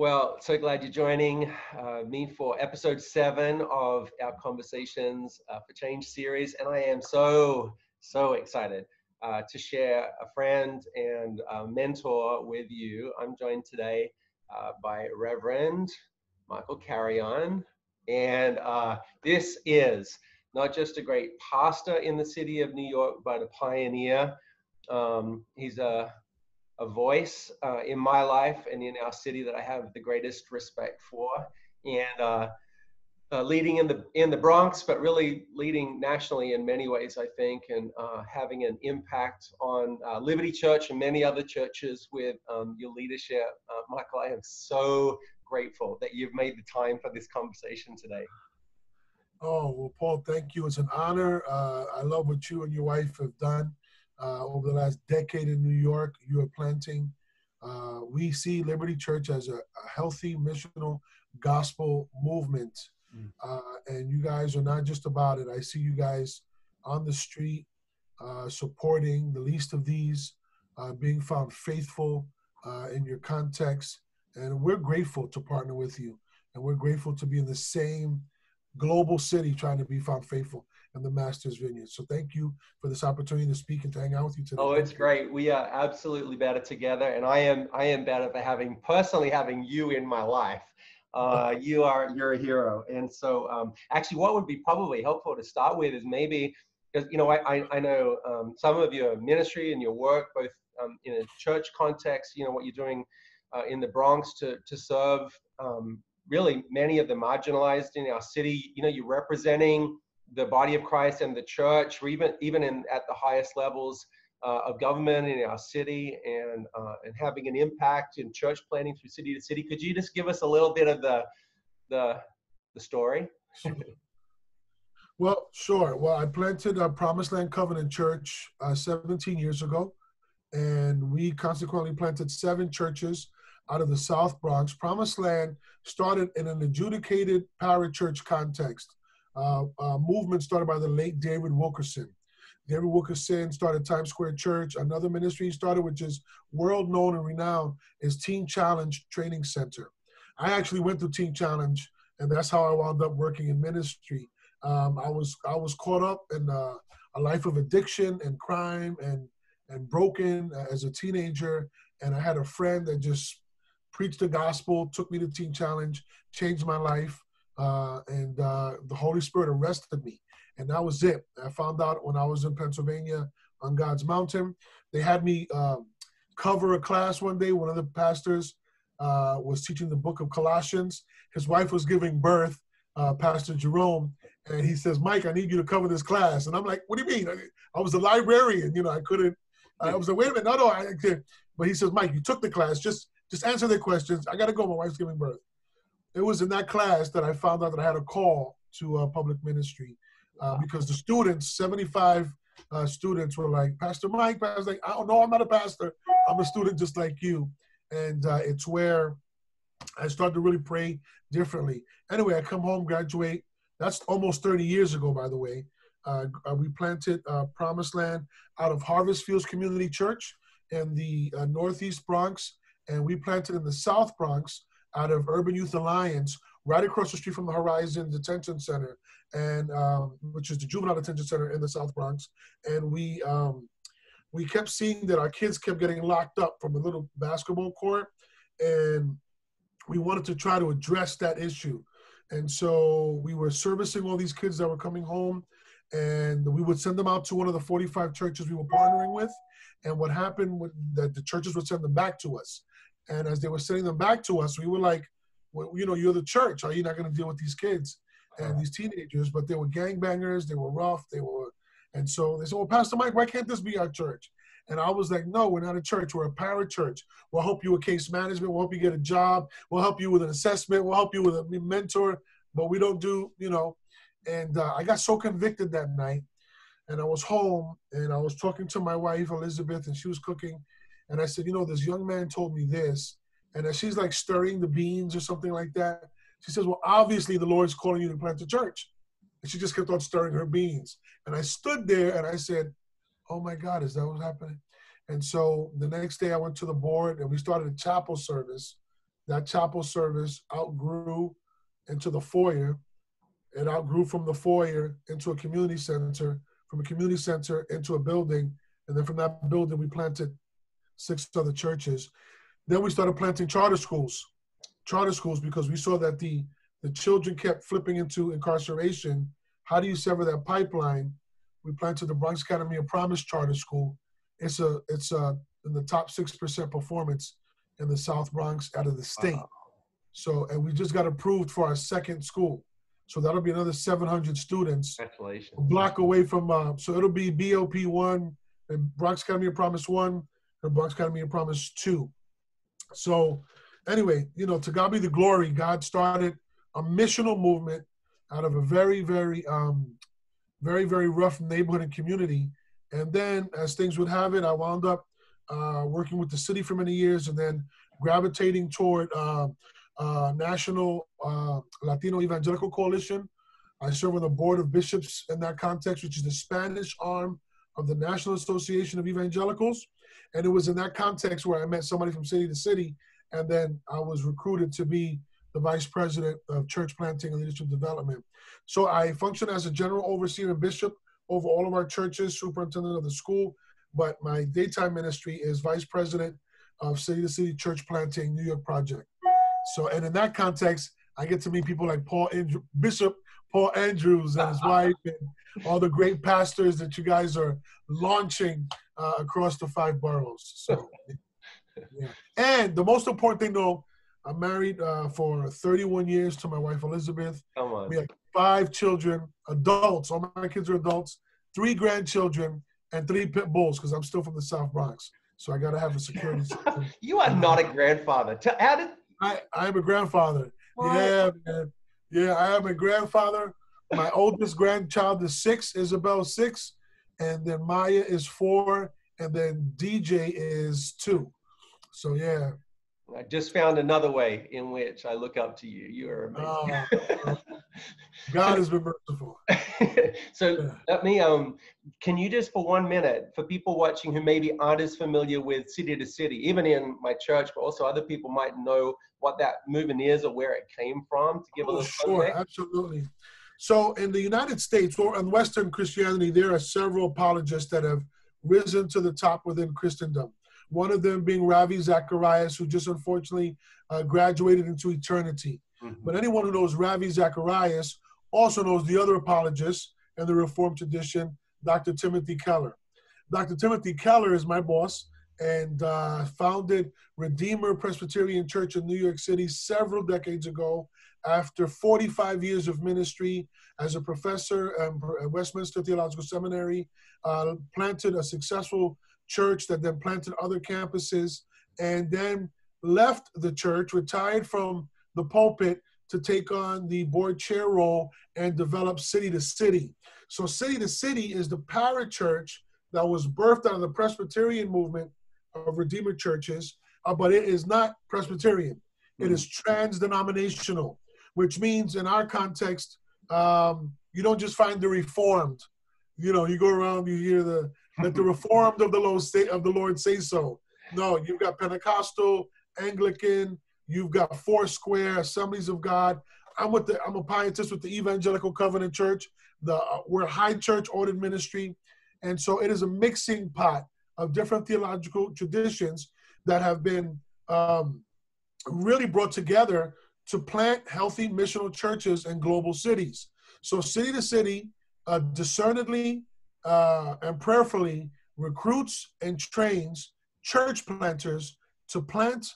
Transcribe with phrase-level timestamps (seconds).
[0.00, 5.74] Well, so glad you're joining uh, me for episode seven of our Conversations uh, for
[5.74, 6.54] Change series.
[6.54, 8.86] And I am so, so excited
[9.20, 13.12] uh, to share a friend and a mentor with you.
[13.20, 14.10] I'm joined today
[14.48, 15.90] uh, by Reverend
[16.48, 17.62] Michael Carrion.
[18.08, 20.18] And uh, this is
[20.54, 24.34] not just a great pastor in the city of New York, but a pioneer.
[24.88, 26.10] Um, he's a
[26.80, 30.50] a voice uh, in my life and in our city that I have the greatest
[30.50, 31.28] respect for,
[31.84, 32.48] and uh,
[33.32, 37.26] uh, leading in the in the Bronx, but really leading nationally in many ways, I
[37.36, 42.36] think, and uh, having an impact on uh, Liberty Church and many other churches with
[42.52, 44.20] um, your leadership, uh, Michael.
[44.20, 48.24] I am so grateful that you've made the time for this conversation today.
[49.42, 50.66] Oh well, Paul, thank you.
[50.66, 51.42] It's an honor.
[51.48, 53.72] I love what you and your wife have done
[54.22, 56.14] uh, over the last decade in New York.
[56.26, 57.12] You are planting.
[57.62, 61.00] Uh, we see Liberty Church as a, a healthy missional
[61.40, 62.78] gospel movement.
[63.16, 63.30] Mm.
[63.42, 65.48] Uh, and you guys are not just about it.
[65.48, 66.42] I see you guys
[66.84, 67.66] on the street
[68.20, 70.34] uh, supporting the least of these,
[70.78, 72.26] uh, being found faithful
[72.64, 74.00] uh, in your context.
[74.36, 76.18] And we're grateful to partner with you.
[76.54, 78.20] And we're grateful to be in the same
[78.76, 81.88] global city trying to be found faithful and the Master's Vineyard.
[81.88, 84.62] So thank you for this opportunity to speak and to hang out with you today.
[84.62, 85.32] Oh, it's great.
[85.32, 89.62] We are absolutely better together, and I am I am better for having personally having
[89.62, 90.62] you in my life.
[91.12, 95.36] Uh, you are you're a hero, and so um, actually, what would be probably helpful
[95.36, 96.54] to start with is maybe
[96.92, 100.28] because you know I I, I know um, some of your ministry and your work
[100.34, 100.50] both
[100.82, 102.32] um, in a church context.
[102.36, 103.04] You know what you're doing
[103.56, 108.22] uh, in the Bronx to to serve um, really many of the marginalized in our
[108.22, 108.72] city.
[108.76, 109.98] You know, you're representing
[110.34, 114.06] the body of Christ and the church, or even even in at the highest levels
[114.44, 118.94] uh, of government in our city, and uh, and having an impact in church planting
[118.96, 119.62] through city to city.
[119.62, 121.24] Could you just give us a little bit of the
[121.88, 122.20] the
[122.74, 123.28] the story?
[125.18, 125.96] well, sure.
[125.96, 129.94] Well, I planted a Promised Land Covenant Church uh, 17 years ago,
[130.52, 133.28] and we consequently planted seven churches
[133.70, 134.72] out of the South Bronx.
[134.72, 138.94] Promised Land started in an adjudicated parachurch context
[139.98, 142.08] movement started by the late David Wilkerson.
[142.70, 144.76] David Wilkerson started Times Square Church.
[144.76, 149.90] Another ministry he started, which is world known and renowned, is Teen Challenge Training Center.
[150.38, 151.90] I actually went through Teen Challenge,
[152.20, 154.30] and that's how I wound up working in ministry.
[154.62, 156.74] Um, I was I was caught up in uh,
[157.16, 159.26] a life of addiction and crime and
[159.68, 161.68] and broken as a teenager,
[162.02, 163.40] and I had a friend that just
[163.92, 166.02] preached the gospel, took me to Teen Challenge,
[166.32, 167.20] changed my life
[167.60, 170.20] uh, and uh, the Holy Spirit arrested me.
[170.56, 171.26] And that was it.
[171.44, 173.28] I found out when I was in Pennsylvania
[173.60, 174.56] on God's Mountain.
[174.92, 175.76] They had me uh,
[176.36, 177.52] cover a class one day.
[177.52, 178.54] One of the pastors
[178.98, 181.04] uh, was teaching the book of Colossians.
[181.34, 182.58] His wife was giving birth,
[182.96, 184.14] uh, Pastor Jerome,
[184.46, 186.46] and he says, Mike, I need you to cover this class.
[186.46, 187.28] And I'm like, what do you mean?
[187.28, 187.36] I,
[187.78, 189.36] I was a librarian, you know, I couldn't.
[189.80, 191.24] I was like, wait a minute, no, no, I can't.
[191.56, 192.80] But he says, Mike, you took the class.
[192.80, 194.26] Just just answer their questions.
[194.26, 194.66] I got to go.
[194.66, 195.38] My wife's giving birth
[196.14, 198.98] it was in that class that I found out that I had a call to
[198.98, 199.96] uh, public ministry
[200.40, 202.32] uh, because the students, 75
[202.72, 205.46] uh, students, were like, Pastor Mike, I was like, I don't know, I'm not a
[205.46, 205.94] pastor.
[206.28, 207.48] I'm a student just like you.
[207.90, 209.16] And uh, it's where
[209.98, 211.00] I started to really pray
[211.32, 211.82] differently.
[212.10, 213.44] Anyway, I come home, graduate.
[213.78, 215.64] That's almost 30 years ago, by the way.
[216.06, 217.20] Uh, uh, we planted
[217.54, 218.24] Promised Land
[218.58, 220.34] out of Harvest Fields Community Church
[220.70, 222.56] in the Northeast Bronx,
[222.88, 224.64] and we planted in the South Bronx
[224.96, 228.98] out of Urban Youth Alliance, right across the street from the Horizon Detention Center,
[229.34, 232.28] and um, which is the juvenile detention center in the South Bronx.
[232.64, 233.68] And we um,
[234.32, 238.08] we kept seeing that our kids kept getting locked up from a little basketball court,
[238.60, 239.16] and
[239.88, 241.82] we wanted to try to address that issue.
[242.30, 245.44] And so we were servicing all these kids that were coming home,
[245.92, 249.12] and we would send them out to one of the 45 churches we were partnering
[249.12, 249.32] with.
[249.84, 252.62] And what happened was that the churches would send them back to us.
[253.10, 255.04] And as they were sending them back to us, we were like,
[255.52, 256.64] well, you know, you're the church.
[256.64, 257.98] Are you not going to deal with these kids
[258.38, 259.30] and these teenagers?
[259.30, 260.46] But they were gangbangers.
[260.46, 261.04] They were rough.
[261.12, 261.52] They were,
[261.94, 264.30] and so they said, well, Pastor Mike, why can't this be our church?
[264.68, 266.14] And I was like, no, we're not a church.
[266.14, 267.00] We're a parachurch.
[267.32, 268.52] We'll help you with case management.
[268.52, 269.48] We'll help you get a job.
[269.68, 270.84] We'll help you with an assessment.
[270.84, 272.20] We'll help you with a mentor.
[272.54, 273.76] But we don't do, you know.
[274.28, 276.22] And uh, I got so convicted that night.
[276.88, 280.18] And I was home and I was talking to my wife, Elizabeth, and she was
[280.18, 280.60] cooking.
[281.10, 283.18] And I said, you know, this young man told me this.
[283.54, 286.04] And as she's like stirring the beans or something like that,
[286.40, 288.88] she says, well, obviously the Lord's calling you to plant a church.
[289.42, 290.98] And she just kept on stirring her beans.
[291.26, 292.72] And I stood there and I said,
[293.28, 294.58] oh my God, is that what's happening?
[295.08, 298.16] And so the next day I went to the board and we started a chapel
[298.16, 298.76] service
[299.30, 301.34] that chapel service outgrew
[301.88, 302.78] into the foyer.
[303.52, 307.98] It outgrew from the foyer into a community center, from a community center into a
[307.98, 308.52] building,
[308.88, 310.36] and then from that building we planted
[311.00, 312.10] six other churches.
[312.66, 314.24] Then we started planting charter schools,
[314.84, 316.44] charter schools because we saw that the
[316.82, 319.30] the children kept flipping into incarceration.
[319.64, 321.12] How do you sever that pipeline?
[321.62, 323.98] We planted the Bronx Academy of Promise Charter School.
[324.38, 325.36] It's a it's a
[325.66, 327.36] in the top six percent performance
[327.80, 329.34] in the South Bronx out of the state.
[329.34, 329.48] Wow.
[330.12, 332.64] So and we just got approved for our second school.
[333.06, 334.94] So that'll be another 700 students.
[334.94, 335.50] Congratulations.
[335.58, 338.36] A block away from uh, so it'll be BOP one
[338.68, 340.22] and Bronx Academy of Promise one
[340.62, 342.10] and Bronx Academy of Promise two.
[342.92, 343.42] So
[343.88, 345.50] anyway, you know, to God be the glory.
[345.50, 346.36] God started
[346.74, 347.84] a missional movement
[348.32, 349.92] out of a very, very, um,
[350.62, 352.50] very, very rough neighborhood and community.
[352.92, 355.06] And then, as things would have it, I wound up
[355.48, 357.64] uh, working with the city for many years, and then
[358.00, 359.48] gravitating toward uh,
[359.98, 363.28] uh, National uh, Latino Evangelical Coalition.
[363.80, 367.40] I serve on the board of bishops in that context, which is the Spanish arm
[367.76, 369.86] of the National Association of Evangelicals.
[370.34, 372.94] And it was in that context where I met somebody from city to city,
[373.32, 375.20] and then I was recruited to be
[375.54, 378.24] the vice president of church planting and leadership development.
[378.66, 380.94] So I function as a general overseer and bishop
[381.28, 383.56] over all of our churches, superintendent of the school,
[383.94, 386.36] but my daytime ministry is vice president
[386.80, 389.04] of City to City Church Planting New York Project.
[389.74, 393.16] So, and in that context, I get to meet people like Paul Andrew, Bishop
[393.52, 398.68] Paul Andrews and his wife, and all the great pastors that you guys are launching
[399.00, 400.52] uh, across the five boroughs.
[400.56, 400.90] So,
[401.98, 402.08] yeah.
[402.36, 403.84] and the most important thing, though,
[404.26, 407.42] I'm married uh, for 31 years to my wife Elizabeth.
[407.56, 407.88] Come on.
[407.88, 410.10] We have five children, adults.
[410.10, 411.18] All my kids are adults.
[411.54, 412.62] Three grandchildren
[412.92, 415.10] and three pit bulls because I'm still from the South Bronx.
[415.36, 416.84] So I got to have a security system.
[417.00, 418.38] you are not a grandfather.
[418.58, 418.90] How did
[419.22, 419.40] I?
[419.54, 420.52] I am a grandfather.
[420.74, 420.94] What?
[420.94, 421.72] Yeah, man.
[422.10, 423.54] Yeah, I am a grandfather.
[423.92, 426.74] My oldest grandchild is six, Isabel six,
[427.20, 431.30] and then Maya is four, and then DJ is two.
[431.92, 432.52] So yeah,
[433.16, 435.86] I just found another way in which I look up to you.
[435.86, 437.16] You are amazing.
[437.26, 437.38] Oh,
[438.32, 439.40] God has been merciful.
[440.32, 440.70] so yeah.
[440.88, 441.56] let me um
[442.00, 445.68] can you just for one minute for people watching who maybe aren't as familiar with
[445.68, 449.56] city to city, even in my church, but also other people might know what that
[449.68, 452.40] movement is or where it came from to give oh, a little sure, context.
[452.40, 453.04] absolutely.
[453.62, 458.02] So in the United States or in Western Christianity, there are several apologists that have
[458.42, 460.32] risen to the top within Christendom
[460.70, 463.56] one of them being Ravi Zacharias, who just unfortunately
[463.90, 465.60] uh, graduated into eternity.
[465.82, 466.02] Mm-hmm.
[466.04, 467.98] But anyone who knows Ravi Zacharias
[468.30, 471.92] also knows the other apologists in the Reformed tradition, Dr.
[471.92, 472.76] Timothy Keller.
[473.32, 473.56] Dr.
[473.56, 475.10] Timothy Keller is my boss
[475.40, 480.88] and uh, founded Redeemer Presbyterian Church in New York City several decades ago.
[481.26, 486.88] After 45 years of ministry as a professor at Westminster Theological Seminary,
[487.24, 488.96] uh, planted a successful
[489.28, 491.40] church that then planted other campuses
[491.78, 492.50] and then
[492.82, 498.56] left the church, retired from the pulpit to take on the board chair role and
[498.56, 499.94] develop City to City.
[500.28, 502.50] So, City to City is the parachurch
[502.92, 505.10] that was birthed out of the Presbyterian movement
[505.54, 506.76] of Redeemer churches,
[507.06, 508.80] uh, but it is not Presbyterian.
[509.18, 510.98] It is trans denominational,
[511.40, 512.98] which means in our context,
[513.30, 515.58] um, you don't just find the Reformed.
[516.18, 519.48] You know, you go around, you hear the let the reformed of the Lord say
[519.48, 520.60] of the Lord say so.
[520.92, 526.20] No, you've got Pentecostal, Anglican, you've got Foursquare, Assemblies of God.
[526.58, 529.26] I'm with the I'm a pietist with the Evangelical Covenant Church.
[529.62, 531.74] The uh, we're high church ordered ministry,
[532.22, 533.86] and so it is a mixing pot
[534.18, 536.10] of different theological traditions
[536.44, 537.18] that have been
[537.48, 538.02] um,
[538.66, 539.94] really brought together
[540.30, 543.28] to plant healthy missional churches in global cities.
[543.62, 544.68] So city to city,
[545.06, 546.22] uh, discernedly
[546.64, 551.56] uh, and prayerfully recruits and trains church planters
[551.88, 552.54] to plant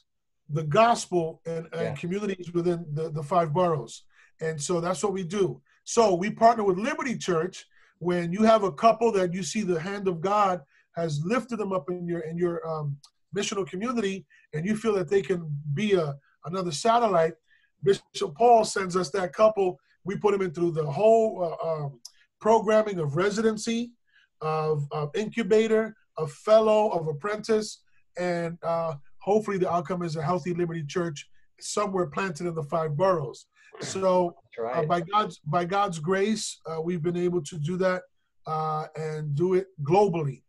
[0.48, 1.90] the gospel in, yeah.
[1.90, 4.04] in communities within the, the five boroughs.
[4.40, 5.60] And so that's what we do.
[5.84, 7.66] So we partner with Liberty Church
[7.98, 10.62] when you have a couple that you see the hand of God
[10.92, 12.96] has lifted them up in your in your um,
[13.36, 15.40] missional community, and you feel that they can
[15.74, 16.14] be a
[16.44, 17.34] another satellite.
[17.84, 19.78] Bishop Paul sends us that couple.
[20.04, 22.00] We put them in through the whole uh, um,
[22.40, 23.92] programming of residency,
[24.40, 27.82] of, of incubator, of fellow, of apprentice,
[28.18, 31.28] and uh, hopefully the outcome is a healthy Liberty Church
[31.60, 33.46] somewhere planted in the five boroughs.
[33.80, 34.84] So right.
[34.84, 38.02] uh, by God's by God's grace, uh, we've been able to do that
[38.46, 40.42] uh, and do it globally.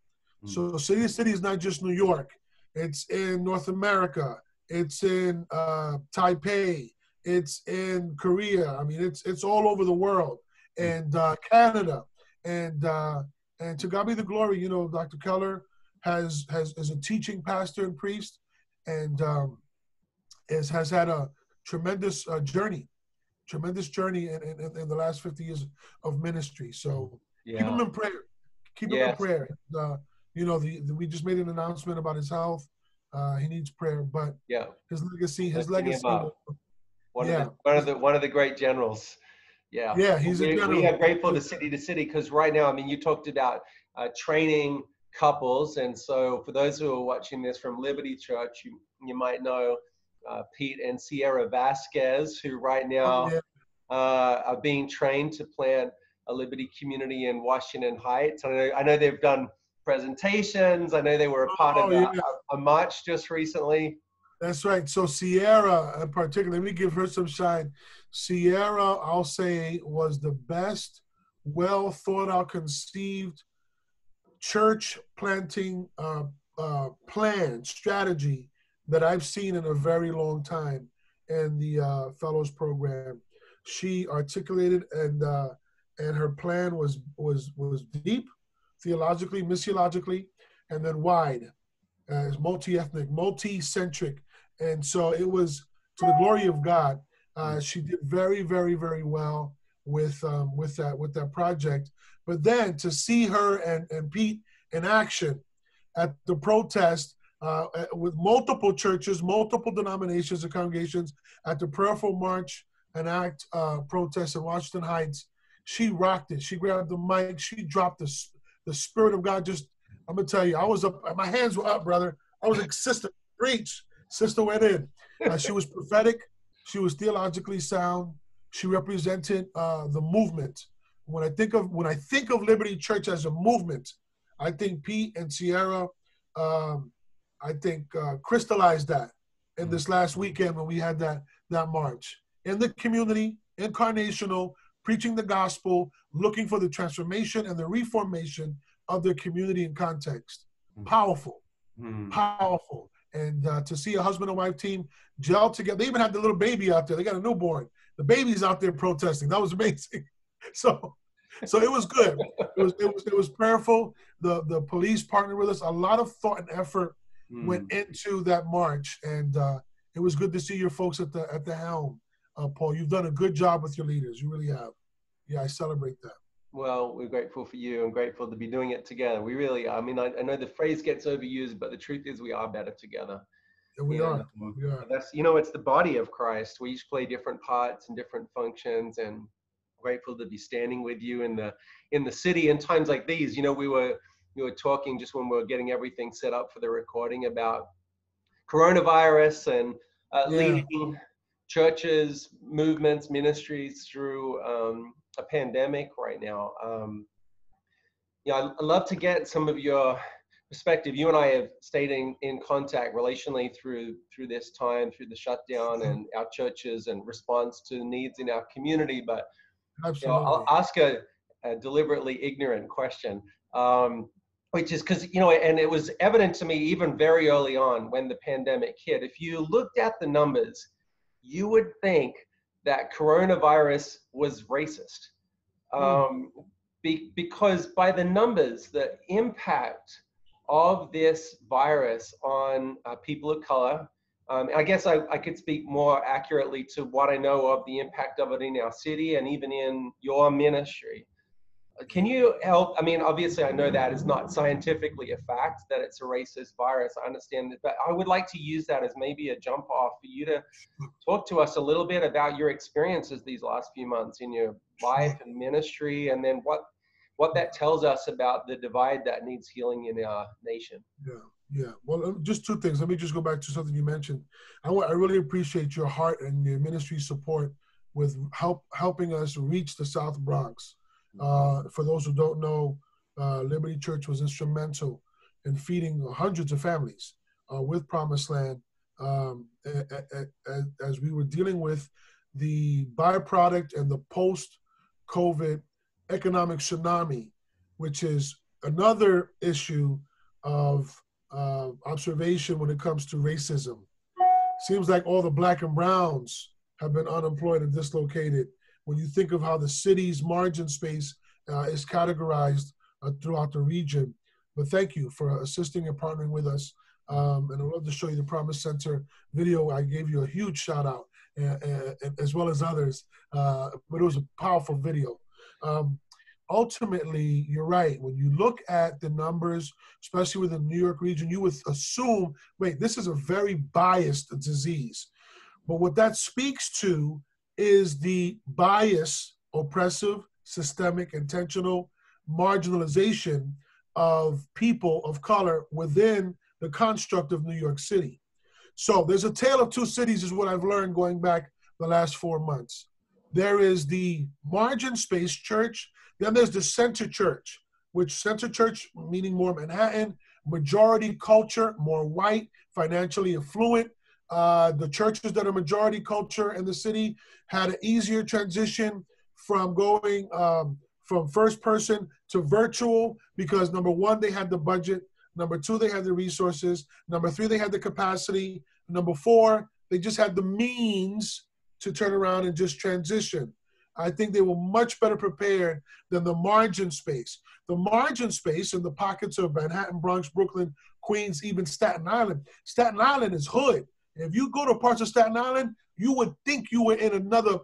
[0.43, 0.49] Mm.
[0.49, 2.29] So City to City is not just New York;
[2.75, 4.37] it's in North America,
[4.69, 6.91] it's in uh, Taipei,
[7.25, 8.75] it's in Korea.
[8.75, 10.39] I mean, it's it's all over the world,
[10.77, 12.03] and uh, Canada,
[12.45, 13.23] and uh,
[13.59, 14.59] and to God be the glory.
[14.59, 15.17] You know, Dr.
[15.17, 15.63] Keller
[16.01, 18.39] has has is a teaching pastor and priest,
[18.87, 19.57] and um,
[20.49, 21.29] is, has had a
[21.65, 22.87] tremendous uh, journey,
[23.47, 25.65] tremendous journey in, in, in, the last 50 years
[26.03, 26.71] of ministry.
[26.71, 27.59] So yeah.
[27.59, 28.11] keep him in prayer.
[28.75, 29.49] Keep him in prayer.
[29.77, 29.97] Uh,
[30.33, 32.67] you know, the, the, we just made an announcement about his health.
[33.13, 36.01] Uh, he needs prayer, but yeah, his legacy, his legacy.
[37.15, 37.43] One yeah.
[37.43, 39.15] of the one of the one of the great generals.
[39.71, 40.55] Yeah, yeah, he's we.
[40.67, 43.61] We are grateful to city to city because right now, I mean, you talked about
[43.97, 44.83] uh, training
[45.17, 49.41] couples, and so for those who are watching this from Liberty Church, you you might
[49.41, 49.77] know
[50.29, 53.39] uh, Pete and Sierra Vasquez, who right now oh, yeah.
[53.89, 55.91] uh, are being trained to plant
[56.27, 58.43] a Liberty community in Washington Heights.
[58.43, 59.47] I know, I know they've done
[59.85, 60.93] presentations.
[60.93, 62.21] I know they were a part oh, of a,
[62.55, 63.99] a, march just recently.
[64.41, 64.87] That's right.
[64.87, 67.71] So Sierra, in particular, let me give her some shine.
[68.11, 71.01] Sierra, I'll say, was the best,
[71.43, 73.43] well thought out, conceived
[74.39, 76.23] church planting uh,
[76.57, 78.49] uh, plan strategy
[78.87, 80.87] that I've seen in a very long time
[81.29, 83.21] in the uh, fellows program.
[83.65, 85.49] She articulated and uh,
[85.97, 88.27] and her plan was was was deep,
[88.83, 90.27] theologically, missiologically,
[90.69, 91.51] and then wide,
[92.11, 94.21] uh, multi-ethnic, multi-centric,
[94.59, 95.65] and so it was
[95.97, 96.99] to the glory of God.
[97.35, 101.91] Uh, she did very, very, very well with um, with that with that project.
[102.25, 104.39] But then to see her and and Pete
[104.71, 105.39] in action
[105.97, 111.13] at the protest uh, with multiple churches, multiple denominations and congregations
[111.45, 115.27] at the Prayerful March and Act uh, protest in Washington Heights.
[115.65, 116.41] She rocked it.
[116.41, 117.39] She grabbed the mic.
[117.39, 118.11] She dropped the,
[118.65, 119.45] the Spirit of God.
[119.45, 119.67] Just,
[120.07, 122.17] I'm to tell you, I was up, my hands were up, brother.
[122.41, 123.83] I was like, sister, preach.
[124.09, 124.87] Sister went in.
[125.25, 126.21] Uh, she was prophetic.
[126.65, 128.13] She was theologically sound.
[128.51, 130.59] She represented uh, the movement.
[131.05, 133.91] When I think of when I think of Liberty Church as a movement,
[134.39, 135.87] I think Pete and Sierra
[136.35, 136.91] um,
[137.41, 139.11] I think, uh, crystallized that
[139.57, 145.15] in this last weekend when we had that that march in the community, incarnational, preaching
[145.15, 148.57] the gospel, looking for the transformation and the reformation
[148.89, 150.45] of their community and context.
[150.77, 150.85] Mm.
[150.85, 151.41] Powerful,
[151.79, 152.09] mm.
[152.11, 152.89] powerful.
[153.15, 154.87] And uh, to see a husband and wife team
[155.19, 156.97] gel together, they even had the little baby out there.
[156.97, 157.69] They got a newborn.
[157.97, 159.29] The baby's out there protesting.
[159.29, 160.05] That was amazing.
[160.53, 160.93] So,
[161.43, 162.19] so it was good.
[162.55, 163.95] It was it was it was prayerful.
[164.21, 165.61] The the police partnered with us.
[165.61, 166.95] A lot of thought and effort
[167.33, 167.47] mm.
[167.47, 169.57] went into that march, and uh,
[169.95, 171.99] it was good to see your folks at the at the helm.
[172.37, 174.21] Uh, Paul, you've done a good job with your leaders.
[174.21, 174.73] You really have.
[175.27, 176.13] Yeah, I celebrate that.
[176.55, 179.21] Well, we're grateful for you and grateful to be doing it together.
[179.21, 182.21] We really, I mean, I, I know the phrase gets overused, but the truth is
[182.21, 183.19] we are better together.
[183.77, 184.25] Yeah, we, are.
[184.39, 184.85] we are.
[184.89, 186.61] That's you know, it's the body of Christ.
[186.61, 189.27] We each play different parts and different functions, and
[189.81, 191.53] grateful to be standing with you in the
[191.91, 193.35] in the city in times like these.
[193.35, 193.99] You know, we were
[194.37, 197.67] we were talking just when we were getting everything set up for the recording about
[198.49, 199.75] coronavirus and
[200.13, 200.37] uh, yeah.
[200.37, 200.97] leading
[201.49, 206.53] churches, movements, ministries through um, a pandemic right now.
[206.63, 207.05] Um,
[208.25, 209.99] yeah, I'd love to get some of your
[210.49, 210.95] perspective.
[210.95, 215.15] You and I have stayed in, in contact relationally through through this time, through the
[215.15, 219.03] shutdown and our churches and response to needs in our community.
[219.05, 219.25] But
[220.01, 220.99] you know, I'll ask a,
[221.43, 223.21] a, deliberately ignorant question.
[223.53, 224.09] Um,
[224.51, 227.91] which is because you know and it was evident to me even very early on
[227.91, 230.69] when the pandemic hit if you looked at the numbers
[231.21, 232.15] you would think
[232.65, 235.07] that coronavirus was racist
[235.73, 235.81] mm.
[235.81, 236.31] um,
[236.83, 239.91] be, because by the numbers the impact
[240.49, 243.87] of this virus on uh, people of color
[244.29, 247.79] um, i guess I, I could speak more accurately to what i know of the
[247.79, 251.07] impact of it in our city and even in your ministry
[251.89, 252.75] can you help?
[252.79, 256.55] I mean, obviously, I know that is not scientifically a fact that it's a racist
[256.55, 256.93] virus.
[257.01, 259.93] I understand that, but I would like to use that as maybe a jump off
[260.01, 260.43] for you to
[261.05, 264.55] talk to us a little bit about your experiences these last few months in your
[264.81, 266.61] life and ministry, and then what
[267.17, 270.83] what that tells us about the divide that needs healing in our nation.
[271.05, 271.15] Yeah.
[271.53, 272.79] Yeah, well, just two things.
[272.79, 274.23] Let me just go back to something you mentioned.
[274.63, 277.53] I, I really appreciate your heart and your ministry support
[277.93, 280.75] with help helping us reach the South Bronx
[281.19, 282.77] uh, for those who don't know,
[283.19, 285.01] uh, Liberty Church was instrumental
[285.45, 287.13] in feeding hundreds of families
[287.53, 288.61] uh, with Promised Land
[288.99, 289.47] um,
[290.83, 291.89] as we were dealing with
[292.33, 294.59] the byproduct and the post
[295.09, 295.61] COVID
[296.09, 297.29] economic tsunami,
[297.77, 299.99] which is another issue
[300.43, 303.79] of uh, observation when it comes to racism.
[304.67, 308.47] Seems like all the black and browns have been unemployed and dislocated.
[308.85, 311.15] When you think of how the city's margin space
[311.49, 314.13] uh, is categorized uh, throughout the region.
[314.55, 316.73] But thank you for assisting and partnering with us.
[317.09, 319.69] Um, and I'd love to show you the Promise Center video.
[319.69, 321.05] I gave you a huge shout out,
[322.17, 323.03] as well as others.
[323.33, 325.19] Uh, but it was a powerful video.
[325.61, 325.99] Um,
[326.49, 328.01] ultimately, you're right.
[328.01, 332.33] When you look at the numbers, especially with the New York region, you would assume,
[332.59, 335.07] wait, this is a very biased disease.
[335.67, 337.21] But what that speaks to
[337.57, 341.89] is the bias, oppressive, systemic, intentional
[342.29, 343.51] marginalization
[343.95, 348.21] of people of color within the construct of New York City.
[348.75, 352.17] So there's a tale of two cities, is what I've learned going back the last
[352.17, 352.87] four months.
[353.31, 357.59] There is the margin space church, then there's the center church,
[357.91, 363.89] which center church, meaning more Manhattan, majority culture, more white, financially affluent.
[364.29, 367.15] Uh, the churches that are majority culture in the city
[367.47, 369.05] had an easier transition
[369.35, 375.03] from going um, from first person to virtual because number one, they had the budget.
[375.35, 376.85] Number two, they had the resources.
[377.07, 378.63] Number three, they had the capacity.
[378.89, 381.45] Number four, they just had the means
[381.81, 383.53] to turn around and just transition.
[383.97, 387.39] I think they were much better prepared than the margin space.
[387.67, 392.41] The margin space in the pockets of Manhattan, Bronx, Brooklyn, Queens, even Staten Island.
[392.65, 393.85] Staten Island is hood.
[394.15, 397.59] If you go to parts of Staten Island, you would think you were in another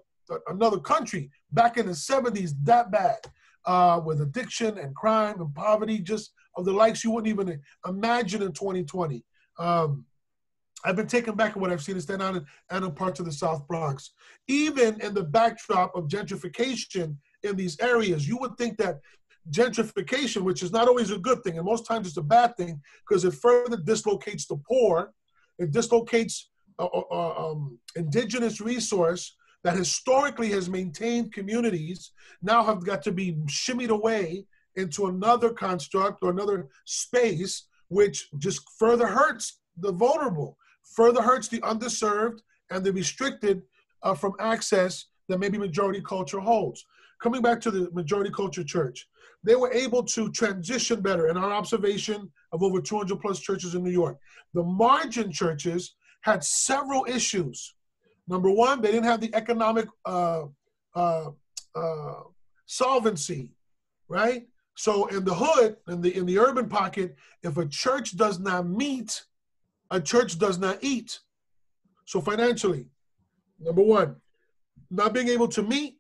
[0.48, 3.18] another country back in the 70s that bad
[3.66, 8.42] uh, with addiction and crime and poverty, just of the likes you wouldn't even imagine
[8.42, 9.24] in 2020.
[9.60, 10.06] Um,
[10.84, 13.26] I've been taken back at what I've seen in Staten Island and in parts of
[13.26, 14.12] the South Bronx.
[14.48, 19.00] Even in the backdrop of gentrification in these areas, you would think that
[19.52, 22.82] gentrification, which is not always a good thing, and most times it's a bad thing
[23.08, 25.14] because it further dislocates the poor,
[25.62, 26.50] it dislocates
[26.80, 33.12] uh, uh, uh um, indigenous resource that historically has maintained communities now have got to
[33.12, 40.58] be shimmied away into another construct or another space, which just further hurts the vulnerable,
[40.96, 42.40] further hurts the underserved
[42.72, 43.62] and the restricted
[44.04, 46.86] uh, from access that maybe majority culture holds.
[47.22, 49.08] Coming back to the majority culture church,
[49.44, 53.84] they were able to transition better in our observation of over 200 plus churches in
[53.84, 54.18] New York.
[54.54, 57.76] The margin churches had several issues
[58.32, 60.44] Number one, they didn't have the economic uh,
[60.96, 61.32] uh,
[61.76, 62.20] uh,
[62.66, 63.50] solvency,
[64.08, 64.48] right?
[64.76, 68.68] So in the hood, in the in the urban pocket, if a church does not
[68.68, 69.26] meet,
[69.90, 71.20] a church does not eat.
[72.06, 72.86] So financially,
[73.60, 74.16] number one,
[74.90, 75.98] not being able to meet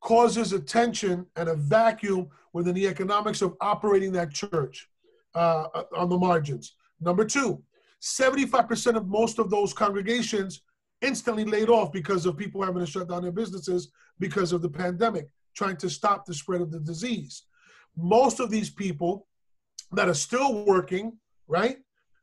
[0.00, 4.88] causes a tension and a vacuum within the economics of operating that church
[5.34, 6.74] uh, on the margins.
[7.00, 7.62] Number two,
[8.00, 10.62] 75% of most of those congregations
[11.02, 14.68] instantly laid off because of people having to shut down their businesses because of the
[14.68, 17.44] pandemic, trying to stop the spread of the disease.
[17.96, 19.26] Most of these people
[19.92, 21.78] that are still working, right,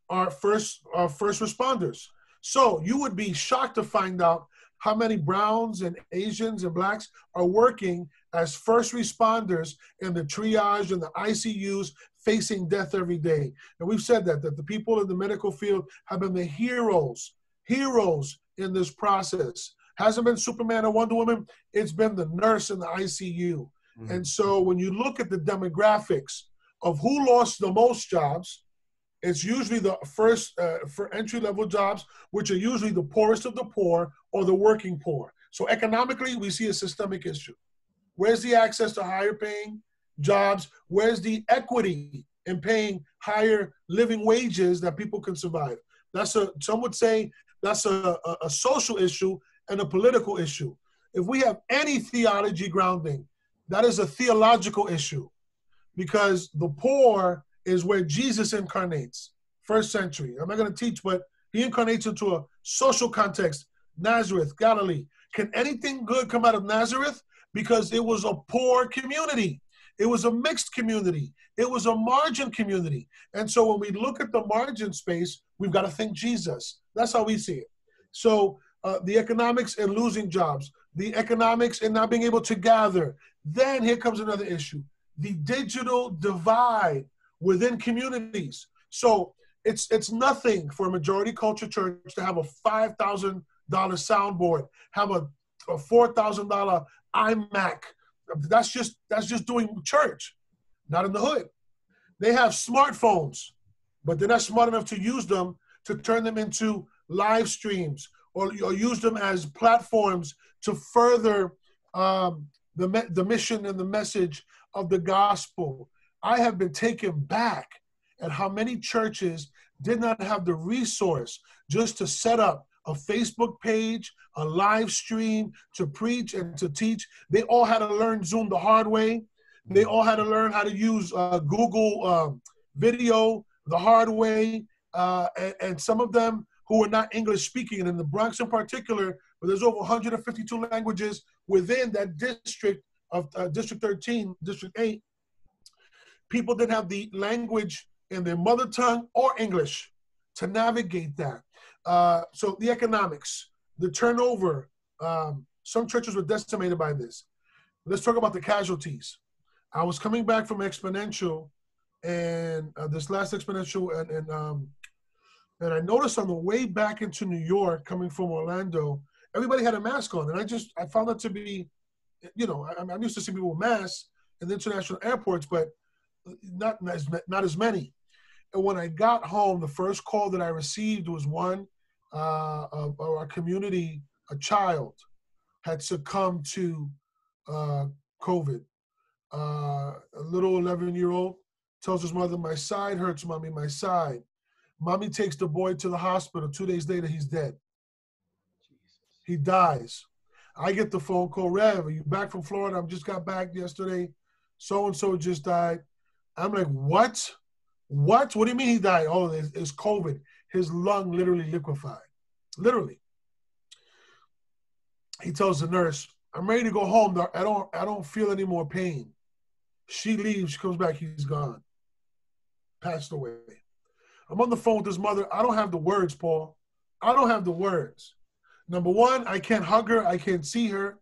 [0.09, 2.05] are first are first responders.
[2.41, 4.47] So you would be shocked to find out
[4.79, 10.91] how many browns and Asians and blacks are working as first responders in the triage
[10.91, 11.91] and the ICUs
[12.23, 13.51] facing death every day.
[13.79, 17.33] And we've said that that the people in the medical field have been the heroes,
[17.65, 19.73] heroes in this process.
[19.97, 23.69] Hasn't been Superman or Wonder Woman, it's been the nurse in the ICU.
[23.99, 24.11] Mm-hmm.
[24.11, 26.43] And so when you look at the demographics
[26.83, 28.63] of who lost the most jobs,
[29.21, 33.55] it's usually the first uh, for entry level jobs, which are usually the poorest of
[33.55, 35.33] the poor or the working poor.
[35.51, 37.55] So economically, we see a systemic issue.
[38.15, 39.81] Where's the access to higher paying
[40.19, 40.69] jobs?
[40.87, 45.77] Where's the equity in paying higher living wages that people can survive?
[46.13, 47.31] That's a some would say
[47.63, 50.75] that's a, a, a social issue and a political issue.
[51.13, 53.27] If we have any theology grounding,
[53.69, 55.29] that is a theological issue
[55.95, 59.31] because the poor is where Jesus incarnates,
[59.63, 60.35] first century.
[60.41, 65.05] I'm not going to teach, but he incarnates into a social context, Nazareth, Galilee.
[65.33, 67.21] Can anything good come out of Nazareth?
[67.53, 69.61] Because it was a poor community.
[69.99, 71.33] It was a mixed community.
[71.57, 73.07] It was a margin community.
[73.33, 76.79] And so when we look at the margin space, we've got to think Jesus.
[76.95, 77.69] That's how we see it.
[78.11, 83.17] So uh, the economics and losing jobs, the economics and not being able to gather.
[83.43, 84.81] Then here comes another issue
[85.17, 87.05] the digital divide
[87.39, 88.67] within communities.
[88.89, 93.95] So it's it's nothing for a majority culture church to have a five thousand dollar
[93.95, 95.27] soundboard, have a,
[95.69, 97.79] a four thousand dollar iMac.
[98.49, 100.35] That's just that's just doing church,
[100.89, 101.47] not in the hood.
[102.19, 103.51] They have smartphones,
[104.03, 108.51] but they're not smart enough to use them to turn them into live streams or,
[108.63, 111.53] or use them as platforms to further
[111.93, 115.89] um, the, the mission and the message of the gospel.
[116.27, 117.69] I have been taken back
[118.19, 119.49] at how many churches
[119.81, 121.39] did not have the resource
[121.71, 127.07] just to set up a Facebook page, a live stream to preach and to teach.
[127.29, 129.23] They all had to learn Zoom the hard way.
[129.69, 132.29] They all had to learn how to use uh, Google uh,
[132.75, 134.65] video the hard way.
[134.93, 138.39] Uh, and, and, some of them who were not English speaking, and in the Bronx
[138.39, 144.77] in particular, where there's over 152 languages within that district of uh, District 13, District
[144.77, 145.01] 8,
[146.29, 149.91] people didn't have the language in their mother tongue or English
[150.35, 151.41] to navigate that.
[151.85, 154.69] Uh, so the economics, the turnover,
[155.01, 157.25] um, some churches were decimated by this.
[157.85, 159.17] Let's talk about the casualties.
[159.73, 161.49] I was coming back from Exponential,
[162.03, 164.67] and uh, this last Exponential, and and um,
[165.59, 169.01] and I noticed on the way back into New York, coming from Orlando,
[169.35, 171.69] everybody had a mask on, and I just I found that to be,
[172.35, 174.09] you know, I, am used to seeing people with masks
[174.41, 175.69] in the international airports, but
[176.43, 177.93] not as not as many.
[178.53, 181.67] And when I got home, the first call that I received was one
[182.13, 184.93] uh, of, our community, a child
[185.63, 186.89] had succumbed to
[187.47, 187.85] uh,
[188.21, 188.61] COVID.
[189.33, 191.35] Uh, a little 11 year old
[191.81, 194.23] tells his mother, My side hurts, mommy, my side.
[194.79, 196.49] Mommy takes the boy to the hospital.
[196.49, 197.55] Two days later, he's dead.
[198.67, 198.99] Jesus.
[199.25, 200.05] He dies.
[200.55, 202.77] I get the phone call, Rev, are you back from Florida?
[202.77, 204.09] I just got back yesterday.
[204.57, 205.81] So and so just died.
[206.37, 207.31] I'm like, what?
[207.87, 208.35] What?
[208.35, 209.07] What do you mean he died?
[209.09, 210.19] Oh, it's, it's COVID.
[210.51, 211.97] His lung literally liquefied.
[212.57, 212.99] Literally.
[215.23, 217.19] He tells the nurse, I'm ready to go home.
[217.33, 219.11] I don't I don't feel any more pain.
[219.87, 221.63] She leaves, she comes back, he's gone.
[222.81, 223.31] Passed away.
[224.29, 225.27] I'm on the phone with his mother.
[225.33, 226.57] I don't have the words, Paul.
[227.01, 228.13] I don't have the words.
[228.67, 230.05] Number one, I can't hug her.
[230.05, 230.99] I can't see her.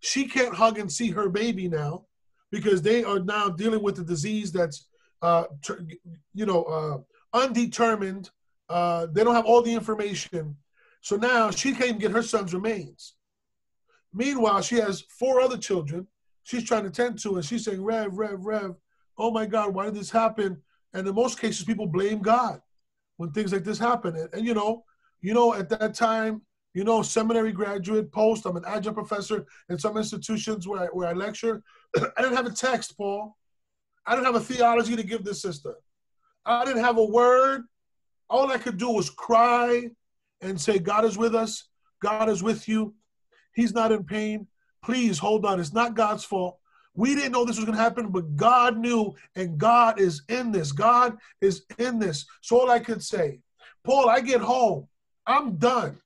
[0.00, 2.06] She can't hug and see her baby now
[2.52, 4.86] because they are now dealing with a disease that's
[5.22, 5.44] uh,
[6.34, 6.98] you know, uh,
[7.36, 8.30] undetermined.
[8.68, 10.56] Uh, they don't have all the information.
[11.00, 13.14] So now she can't even get her son's remains.
[14.12, 16.06] Meanwhile, she has four other children
[16.42, 18.74] she's trying to tend to, and she's saying, Rev, Rev, Rev,
[19.18, 20.60] oh my God, why did this happen?
[20.92, 22.60] And in most cases, people blame God
[23.16, 24.16] when things like this happen.
[24.16, 24.84] And, and you know,
[25.20, 26.42] you know, at that time,
[26.74, 31.08] you know, seminary graduate, post, I'm an adjunct professor in some institutions where I, where
[31.08, 31.62] I lecture.
[31.96, 33.36] I didn't have a text, Paul.
[34.06, 35.74] I didn't have a theology to give this sister.
[36.44, 37.64] I didn't have a word.
[38.28, 39.90] All I could do was cry
[40.40, 41.68] and say, God is with us.
[42.02, 42.94] God is with you.
[43.54, 44.46] He's not in pain.
[44.82, 45.60] Please hold on.
[45.60, 46.58] It's not God's fault.
[46.94, 50.52] We didn't know this was going to happen, but God knew, and God is in
[50.52, 50.72] this.
[50.72, 52.26] God is in this.
[52.42, 53.40] So all I could say,
[53.84, 54.88] Paul, I get home.
[55.26, 56.01] I'm done.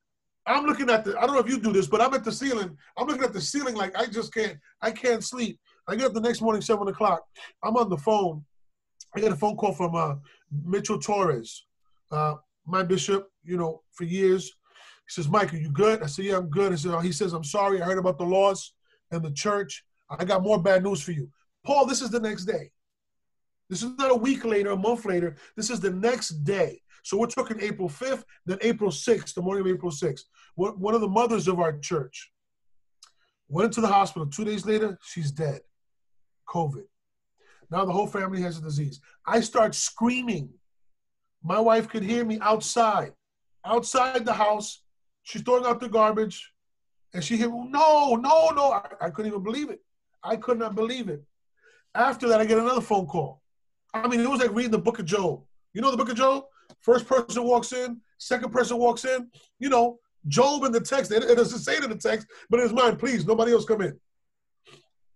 [0.47, 2.33] I'm looking at the, I don't know if you do this, but I'm at the
[2.33, 2.77] ceiling.
[2.97, 5.59] I'm looking at the ceiling like I just can't, I can't sleep.
[5.89, 7.23] I get up the next morning, seven o'clock.
[7.63, 8.45] I'm on the phone.
[9.15, 10.15] I get a phone call from uh,
[10.65, 11.65] Mitchell Torres,
[12.11, 12.35] uh,
[12.67, 13.29] my bishop.
[13.45, 14.53] You know, for years.
[15.07, 17.13] He says, "Mike, are you good?" I said, "Yeah, I'm good." I said, oh, "He
[17.13, 17.81] says, I'm sorry.
[17.81, 18.73] I heard about the loss
[19.13, 19.85] and the church.
[20.11, 21.31] I got more bad news for you,
[21.65, 21.87] Paul.
[21.87, 22.71] This is the next day.
[23.71, 25.37] This is not a week later, a month later.
[25.57, 26.81] This is the next day.
[27.07, 30.25] So we're talking April 5th, then April 6th, the morning of April 6th.
[30.57, 32.33] One of the mothers of our church
[33.47, 34.27] went into the hospital.
[34.27, 35.61] Two days later, she's dead.
[36.49, 36.83] COVID.
[37.71, 38.99] Now the whole family has a disease.
[39.25, 40.49] I start screaming.
[41.45, 43.13] My wife could hear me outside,
[43.65, 44.83] outside the house.
[45.23, 46.53] She's throwing out the garbage,
[47.15, 48.73] and she hear, no, no, no.
[48.73, 49.81] I, I couldn't even believe it.
[50.25, 51.23] I could not believe it.
[51.95, 53.43] After that, I get another phone call.
[53.95, 55.45] I mean, it was like reading the book of Job.
[55.73, 56.47] You know the book of Job?
[56.81, 59.31] First person walks in, second person walks in.
[59.59, 59.99] You know,
[60.29, 62.97] Job in the text, it, it doesn't say in the text, but it's mine.
[62.97, 63.99] Please, nobody else come in.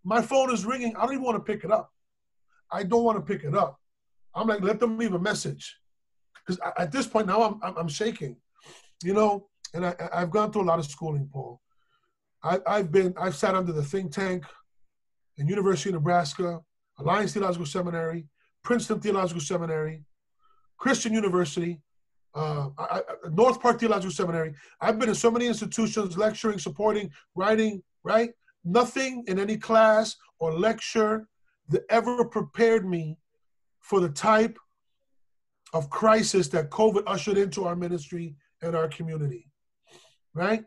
[0.04, 0.94] My phone is ringing.
[0.96, 1.90] I don't even want to pick it up.
[2.70, 3.78] I don't want to pick it up.
[4.34, 5.76] I'm like, let them leave a message.
[6.34, 8.36] Because at this point now, I'm, I'm, shaking,
[9.02, 11.60] you know, and I, I've gone through a lot of schooling, Paul.
[12.42, 14.44] I, I've been, I've sat under the think tank
[15.36, 16.60] in University of Nebraska,
[16.98, 18.26] Alliance Theological Seminary,
[18.62, 20.04] Princeton Theological Seminary,
[20.80, 21.80] Christian University,
[22.34, 24.54] uh, I, North Park Theological Seminary.
[24.80, 28.30] I've been in so many institutions, lecturing, supporting, writing, right?
[28.64, 31.28] nothing in any class or lecture
[31.68, 33.16] that ever prepared me
[33.80, 34.58] for the type
[35.72, 39.46] of crisis that COVID ushered into our ministry and our community.
[40.34, 40.64] Right?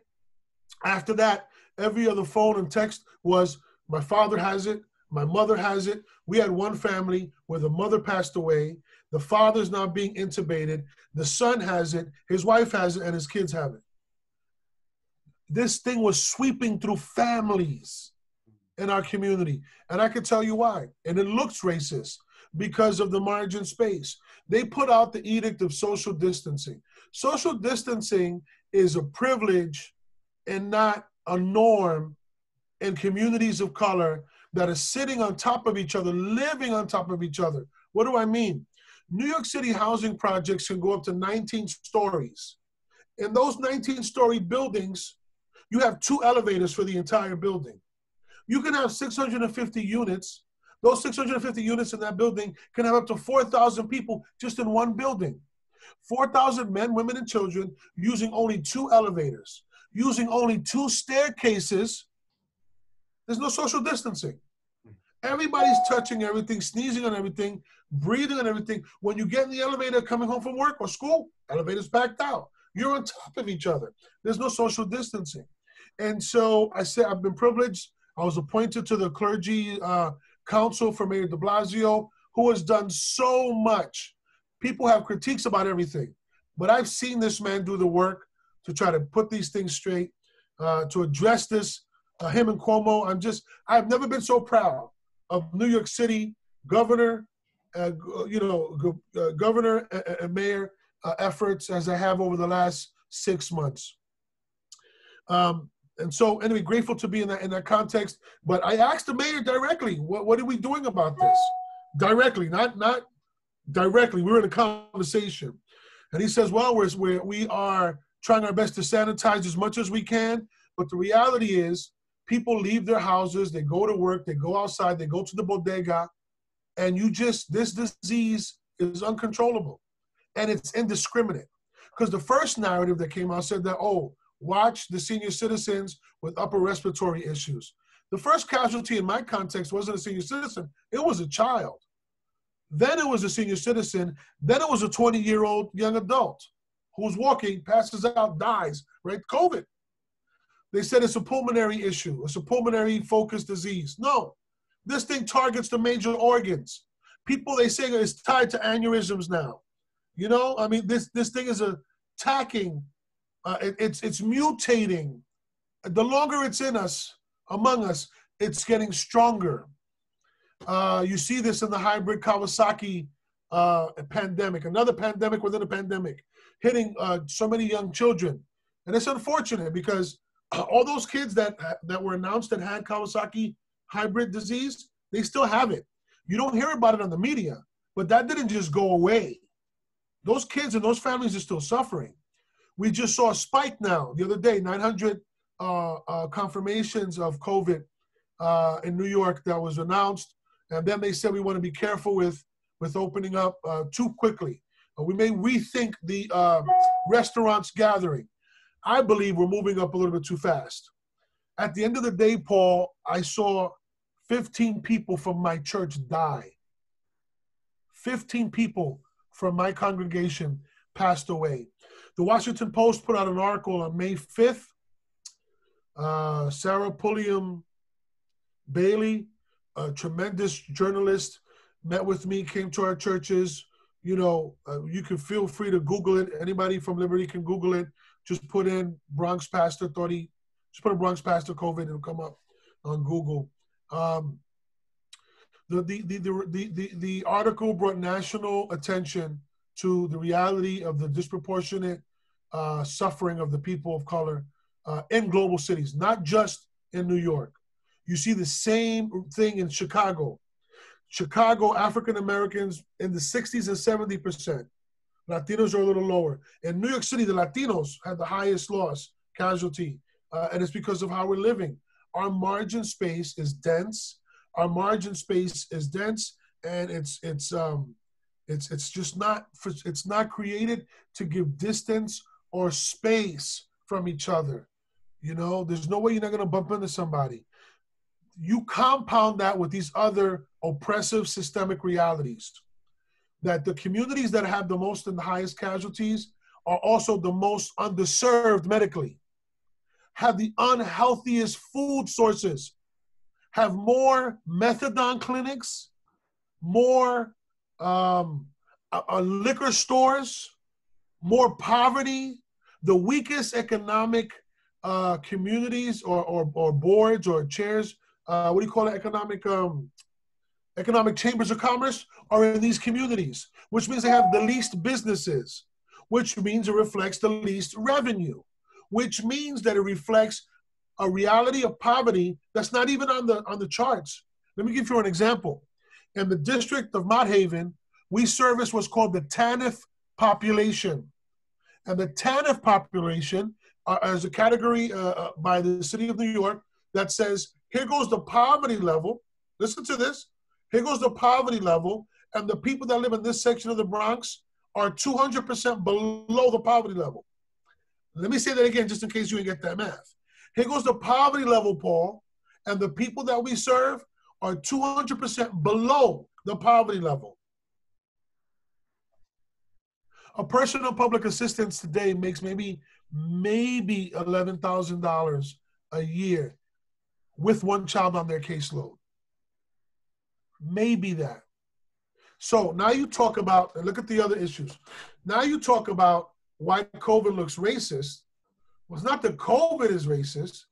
[0.84, 1.48] After that,
[1.78, 6.02] every other phone and text was my father has it, My mother has it.
[6.26, 8.76] We had one family where the mother passed away.
[9.14, 10.82] The father's now being intubated.
[11.14, 12.08] The son has it.
[12.28, 13.80] His wife has it, and his kids have it.
[15.48, 18.10] This thing was sweeping through families
[18.76, 19.62] in our community.
[19.88, 20.88] And I can tell you why.
[21.06, 22.16] And it looks racist
[22.56, 24.16] because of the margin space.
[24.48, 26.82] They put out the edict of social distancing.
[27.12, 29.94] Social distancing is a privilege
[30.48, 32.16] and not a norm
[32.80, 34.24] in communities of color
[34.54, 37.64] that are sitting on top of each other, living on top of each other.
[37.92, 38.66] What do I mean?
[39.10, 42.56] New York City housing projects can go up to 19 stories.
[43.18, 45.16] In those 19 story buildings,
[45.70, 47.80] you have two elevators for the entire building.
[48.46, 50.42] You can have 650 units.
[50.82, 54.92] Those 650 units in that building can have up to 4,000 people just in one
[54.92, 55.40] building.
[56.08, 62.06] 4,000 men, women, and children using only two elevators, using only two staircases.
[63.26, 64.38] There's no social distancing.
[65.24, 68.84] Everybody's touching everything, sneezing on everything, breathing on everything.
[69.00, 72.48] When you get in the elevator coming home from work or school, elevator's backed out.
[72.74, 73.92] You're on top of each other.
[74.22, 75.46] There's no social distancing.
[75.98, 77.90] And so I said, I've been privileged.
[78.16, 80.12] I was appointed to the clergy uh,
[80.46, 84.14] council for Mayor de Blasio, who has done so much
[84.64, 86.14] people have critiques about everything,
[86.56, 88.24] but I've seen this man do the work
[88.64, 90.10] to try to put these things straight,
[90.58, 91.84] uh, to address this.
[92.18, 94.88] Uh, him and Cuomo, I'm just, I've never been so proud
[95.30, 96.34] of New York City
[96.66, 97.26] governor,
[97.74, 97.92] uh,
[98.28, 99.88] you know, uh, governor
[100.20, 100.70] and, mayor
[101.04, 103.96] uh, efforts as I have over the last six months.
[105.28, 108.18] Um, and so, anyway, grateful to be in that in that context.
[108.44, 111.38] But I asked the mayor directly, "What what are we doing about this?"
[111.98, 113.02] Directly, not not
[113.70, 114.22] directly.
[114.22, 115.56] We were in a conversation,
[116.12, 119.78] and he says, "Well, we're, we're we are trying our best to sanitize as much
[119.78, 121.92] as we can, but the reality is,
[122.26, 125.42] people leave their houses, they go to work, they go outside, they go to the
[125.42, 126.08] bodega,
[126.76, 129.80] and you just this disease is uncontrollable,
[130.36, 131.48] and it's indiscriminate."
[131.90, 136.38] Because the first narrative that came out said that, "Oh, watch the senior citizens with
[136.38, 137.74] upper respiratory issues."
[138.10, 141.80] The first casualty in my context wasn't a senior citizen; it was a child.
[142.70, 144.16] Then it was a senior citizen.
[144.40, 146.44] Then it was a 20 year old young adult
[146.96, 149.20] who's walking, passes out, dies, right?
[149.30, 149.64] COVID.
[150.74, 153.94] They said it's a pulmonary issue, it's a pulmonary focused disease.
[154.00, 154.34] No,
[154.84, 156.84] this thing targets the major organs.
[157.26, 159.60] People, they say it's tied to aneurysms now.
[160.16, 161.62] You know, I mean, this, this thing is
[162.18, 162.82] attacking,
[163.44, 165.20] uh, it, it's, it's mutating.
[165.84, 167.14] The longer it's in us,
[167.50, 168.08] among us,
[168.40, 169.66] it's getting stronger.
[170.66, 173.06] Uh, you see this in the hybrid Kawasaki
[173.52, 176.24] uh, pandemic, another pandemic within a pandemic,
[176.62, 178.40] hitting uh, so many young children.
[178.86, 180.18] And it's unfortunate because
[180.70, 183.54] all those kids that that were announced that had Kawasaki
[183.86, 185.86] hybrid disease, they still have it.
[186.26, 187.62] You don't hear about it on the media,
[187.94, 189.40] but that didn't just go away.
[190.24, 192.14] Those kids and those families are still suffering.
[192.76, 195.20] We just saw a spike now the other day, 900
[195.60, 197.82] uh, uh, confirmations of COVID
[198.40, 200.34] uh, in New York that was announced.
[200.70, 202.42] And then they said we want to be careful with,
[202.80, 204.60] with opening up uh, too quickly.
[204.98, 206.62] Uh, we may rethink the uh,
[207.10, 208.26] restaurants gathering.
[208.84, 210.90] I believe we're moving up a little bit too fast.
[211.58, 213.70] At the end of the day, Paul, I saw
[214.28, 216.50] 15 people from my church die.
[217.92, 220.60] 15 people from my congregation
[220.94, 221.68] passed away.
[222.16, 224.66] The Washington Post put out an article on May 5th.
[225.96, 227.64] Uh, Sarah Pulliam
[228.70, 229.28] Bailey
[229.76, 231.40] a tremendous journalist,
[231.82, 233.66] met with me, came to our churches.
[234.02, 236.30] You know, uh, you can feel free to Google it.
[236.40, 237.88] Anybody from Liberty can Google it.
[238.26, 240.30] Just put in Bronx Pastor, thought he,
[240.72, 242.38] just put a Bronx Pastor COVID it'll come up
[242.84, 243.48] on Google.
[243.90, 244.38] Um,
[245.68, 249.40] the, the, the, the, the, the article brought national attention
[249.76, 252.00] to the reality of the disproportionate
[252.52, 254.44] uh, suffering of the people of color
[254.86, 257.52] uh, in global cities, not just in New York.
[258.06, 260.38] You see the same thing in Chicago.
[261.08, 263.76] Chicago, African Americans in the 60s and
[264.20, 264.66] 70%.
[265.28, 266.40] Latinos are a little lower.
[266.62, 269.98] In New York City, the Latinos had the highest loss casualty,
[270.32, 271.76] uh, and it's because of how we're living.
[272.14, 274.18] Our margin space is dense.
[274.54, 277.94] Our margin space is dense, and it's it's um,
[278.46, 279.46] it's it's just not
[279.84, 284.68] it's not created to give distance or space from each other.
[285.22, 287.44] You know, there's no way you're not gonna bump into somebody
[288.40, 292.52] you compound that with these other oppressive systemic realities
[293.44, 296.32] that the communities that have the most and the highest casualties
[296.66, 299.18] are also the most underserved medically,
[300.14, 302.74] have the unhealthiest food sources,
[303.50, 305.90] have more methadone clinics,
[306.62, 307.34] more
[307.80, 308.46] um,
[308.92, 310.50] uh, liquor stores,
[311.22, 312.38] more poverty,
[312.82, 314.30] the weakest economic
[314.84, 319.44] uh, communities or, or, or boards or chairs, uh, what do you call it, economic
[319.46, 319.90] um,
[320.76, 325.64] economic chambers of commerce are in these communities, which means they have the least businesses,
[326.08, 328.42] which means it reflects the least revenue,
[328.90, 330.46] which means that it reflects
[330.98, 334.24] a reality of poverty that's not even on the on the charts.
[334.56, 335.62] Let me give you an example.
[336.14, 337.74] In the district of Mott Haven,
[338.10, 339.80] we service what's called the TANF
[340.16, 341.10] population.
[341.86, 343.54] And the TANF population
[343.86, 346.62] uh, as a category uh, uh, by the city of New York
[346.94, 349.22] that says, here goes the poverty level.
[349.58, 350.28] Listen to this.
[350.74, 353.84] Here goes the poverty level, and the people that live in this section of the
[353.84, 354.42] Bronx
[354.74, 357.24] are 200% below the poverty level.
[358.16, 360.16] Let me say that again, just in case you didn't get that math.
[360.56, 362.24] Here goes the poverty level, Paul,
[362.66, 364.04] and the people that we serve
[364.42, 367.38] are 200% below the poverty level.
[370.36, 372.80] A person on public assistance today makes maybe
[373.12, 375.54] maybe $11,000
[375.92, 376.56] a year
[377.38, 378.96] with one child on their caseload.
[380.60, 381.42] Maybe that.
[382.38, 384.78] So now you talk about, and look at the other issues.
[385.24, 388.20] Now you talk about why COVID looks racist.
[388.88, 390.64] Well, it's not that COVID is racist,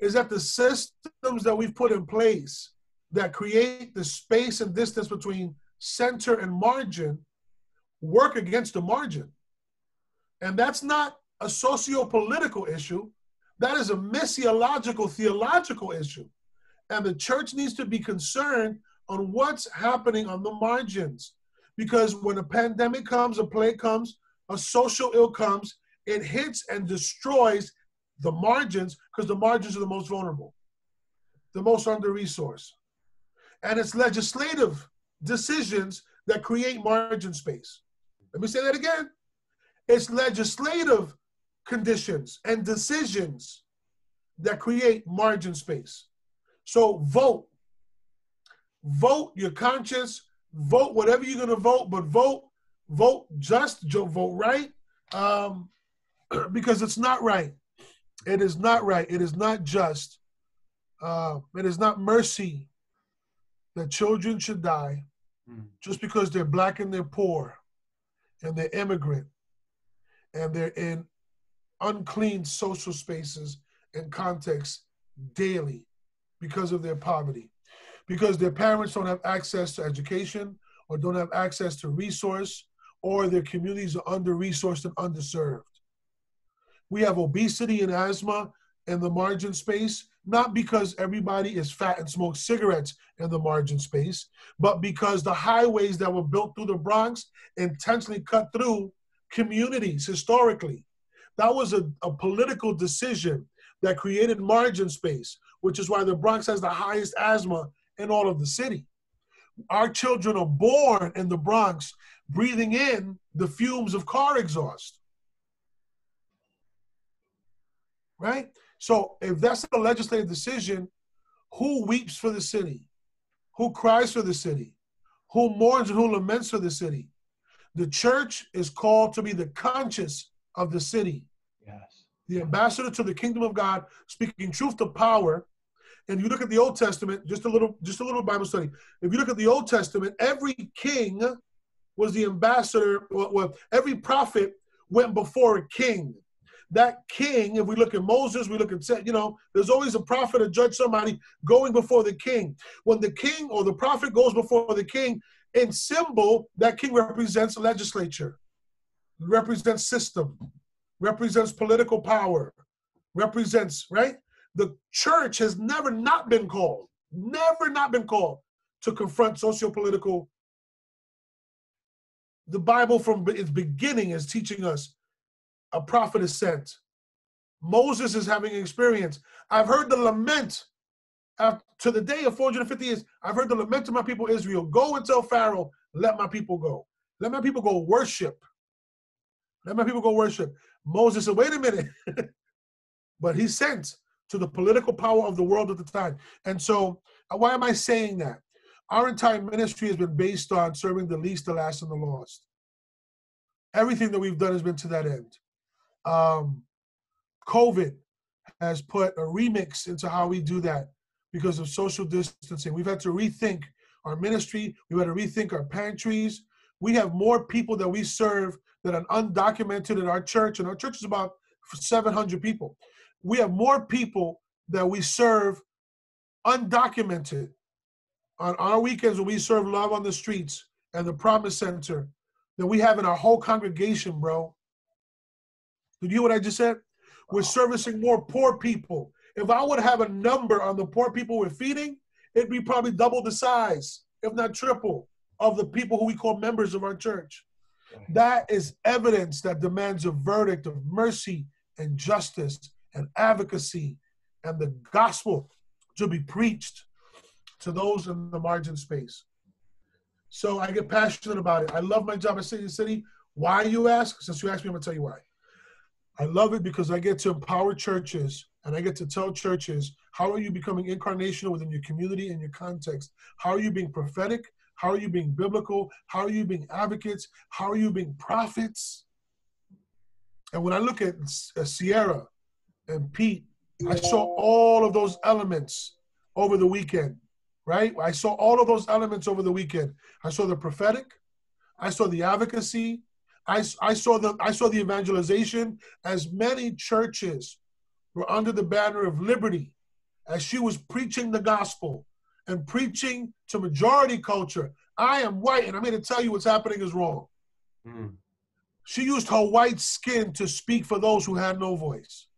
[0.00, 2.72] is that the systems that we've put in place
[3.12, 7.18] that create the space and distance between center and margin
[8.00, 9.30] work against the margin.
[10.40, 13.10] And that's not a socio-political issue.
[13.58, 16.28] That is a missiological, theological issue.
[16.90, 21.34] And the church needs to be concerned on what's happening on the margins.
[21.76, 24.18] Because when a pandemic comes, a plague comes,
[24.50, 27.72] a social ill comes, it hits and destroys
[28.20, 30.54] the margins because the margins are the most vulnerable,
[31.54, 32.70] the most under resourced.
[33.62, 34.88] And it's legislative
[35.22, 37.82] decisions that create margin space.
[38.32, 39.10] Let me say that again.
[39.88, 41.14] It's legislative
[41.66, 43.64] conditions and decisions
[44.38, 46.06] that create margin space.
[46.64, 47.46] So vote.
[48.86, 50.22] Vote your conscience.
[50.54, 52.44] Vote whatever you're going to vote, but vote,
[52.88, 54.72] vote just, vote right,
[55.12, 55.68] um,
[56.52, 57.52] because it's not right.
[58.26, 59.06] It is not right.
[59.10, 60.18] It is not just.
[61.02, 62.68] Uh, it is not mercy
[63.74, 65.04] that children should die
[65.50, 65.64] mm.
[65.80, 67.58] just because they're black and they're poor
[68.42, 69.26] and they're immigrant
[70.32, 71.04] and they're in
[71.80, 73.58] unclean social spaces
[73.94, 74.84] and contexts
[75.34, 75.86] daily
[76.40, 77.50] because of their poverty,
[78.06, 80.56] because their parents don't have access to education
[80.88, 82.64] or don't have access to resource,
[83.02, 85.62] or their communities are under resourced and underserved.
[86.90, 88.52] We have obesity and asthma
[88.86, 93.78] in the margin space, not because everybody is fat and smokes cigarettes in the margin
[93.78, 94.26] space,
[94.58, 98.92] but because the highways that were built through the Bronx intentionally cut through
[99.30, 100.84] communities historically.
[101.36, 103.46] That was a, a political decision
[103.82, 108.28] that created margin space, which is why the Bronx has the highest asthma in all
[108.28, 108.86] of the city.
[109.70, 111.94] Our children are born in the Bronx
[112.28, 114.98] breathing in the fumes of car exhaust.
[118.18, 118.48] Right?
[118.78, 120.88] So if that's a legislative decision,
[121.54, 122.82] who weeps for the city?
[123.56, 124.74] Who cries for the city?
[125.32, 127.08] Who mourns and who laments for the city?
[127.74, 131.24] The church is called to be the conscience of the city.
[131.66, 132.04] Yes.
[132.28, 135.46] The ambassador to the kingdom of God, speaking truth to power.
[136.08, 138.70] And you look at the Old Testament, just a little, just a little Bible study.
[139.02, 141.20] If you look at the Old Testament, every king
[141.96, 143.06] was the ambassador.
[143.10, 144.54] Well, every prophet
[144.88, 146.14] went before a king.
[146.70, 150.00] That king, if we look at Moses, we look at, you know, there's always a
[150.00, 152.56] prophet, a judge, somebody going before the king.
[152.84, 155.20] When the king or the prophet goes before the king,
[155.54, 158.38] in symbol, that king represents legislature,
[159.18, 160.38] represents system,
[161.00, 162.52] represents political power,
[163.14, 164.16] represents, right?
[164.56, 168.38] The church has never not been called, never not been called
[168.82, 170.28] to confront socio-political.
[172.48, 174.94] The Bible from its beginning is teaching us
[175.72, 176.70] a prophet is sent.
[177.62, 179.20] Moses is having experience.
[179.50, 180.64] I've heard the lament
[181.38, 184.64] to the day of 450 years, I've heard the lament of my people Israel.
[184.64, 186.86] Go and tell Pharaoh, let my people go.
[187.20, 188.42] Let my people go worship.
[189.64, 190.54] Let my people go worship.
[190.84, 191.86] Moses said, wait a minute.
[193.20, 193.96] but he sent
[194.30, 196.16] to the political power of the world at the time.
[196.44, 197.00] And so,
[197.30, 198.40] uh, why am I saying that?
[198.90, 202.46] Our entire ministry has been based on serving the least, the last, and the lost.
[203.74, 205.38] Everything that we've done has been to that end.
[206.04, 206.62] Um,
[207.48, 207.94] COVID
[208.60, 210.90] has put a remix into how we do that
[211.32, 212.72] because of social distancing.
[212.72, 213.62] We've had to rethink
[214.04, 214.76] our ministry.
[214.88, 216.44] We've had to rethink our pantries.
[216.80, 220.76] We have more people that we serve that are undocumented in our church, and our
[220.76, 221.32] church is about
[221.74, 222.76] 700 people.
[223.22, 225.60] We have more people that we serve
[226.46, 227.50] undocumented
[228.38, 232.08] on our weekends when we serve love on the streets and the promise center
[232.58, 234.54] than we have in our whole congregation, bro.
[236.00, 236.76] Did you hear what I just said?
[237.30, 239.12] We're servicing more poor people.
[239.34, 241.96] If I would have a number on the poor people we're feeding,
[242.34, 245.08] it'd be probably double the size, if not triple,
[245.40, 247.44] of the people who we call members of our church.
[248.10, 251.46] That is evidence that demands a verdict of mercy
[251.78, 253.96] and justice and advocacy
[254.42, 255.48] and the gospel
[255.96, 256.84] to be preached
[257.60, 259.24] to those in the margin space.
[260.28, 261.72] So I get passionate about it.
[261.72, 263.04] I love my job at City City.
[263.34, 264.20] Why, you ask?
[264.22, 265.18] Since you asked me, I'm to tell you why.
[266.18, 269.92] I love it because I get to empower churches and I get to tell churches
[270.12, 273.12] how are you becoming incarnational within your community and your context?
[273.36, 274.46] How are you being prophetic?
[274.76, 275.90] How are you being biblical?
[276.06, 277.28] How are you being advocates?
[277.50, 279.04] How are you being prophets?
[280.52, 281.16] And when I look at
[281.56, 282.26] uh, Sierra
[282.88, 283.44] and Pete,
[283.88, 285.96] I saw all of those elements
[286.34, 287.16] over the weekend,
[287.66, 287.94] right?
[288.00, 289.94] I saw all of those elements over the weekend.
[290.24, 291.12] I saw the prophetic,
[291.78, 293.02] I saw the advocacy,
[293.46, 297.58] I, I saw the I saw the evangelization as many churches
[298.14, 299.72] were under the banner of liberty
[300.28, 302.04] as she was preaching the gospel
[302.48, 304.72] and preaching to majority culture.
[304.98, 307.26] I am white, and I'm here to tell you what's happening is wrong.
[307.86, 308.14] Mm.
[308.84, 312.28] She used her white skin to speak for those who had no voice.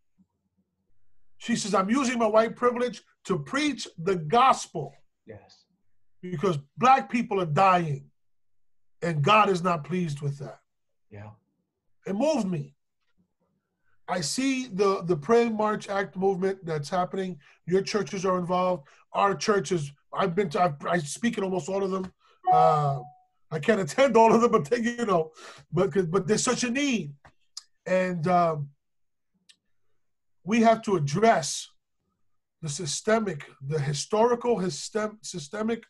[1.39, 4.95] She says, I'm using my white privilege to preach the gospel.
[5.27, 5.65] Yes.
[6.21, 8.11] Because black people are dying,
[9.03, 10.61] and God is not pleased with that.
[11.11, 11.31] Yeah.
[12.07, 12.75] It moved me.
[14.09, 17.39] I see the the Pray March Act movement that's happening.
[17.67, 18.89] Your churches are involved.
[19.13, 22.11] Our churches, I've been to, I've, I speak in almost all of them.
[22.51, 23.01] Uh,
[23.51, 25.33] I can't attend all of them, but they, you know,
[25.71, 27.13] but but there's such a need,
[27.87, 28.71] and um,
[30.49, 31.69] we have to address
[32.63, 35.83] the systemic, the historical system, systemic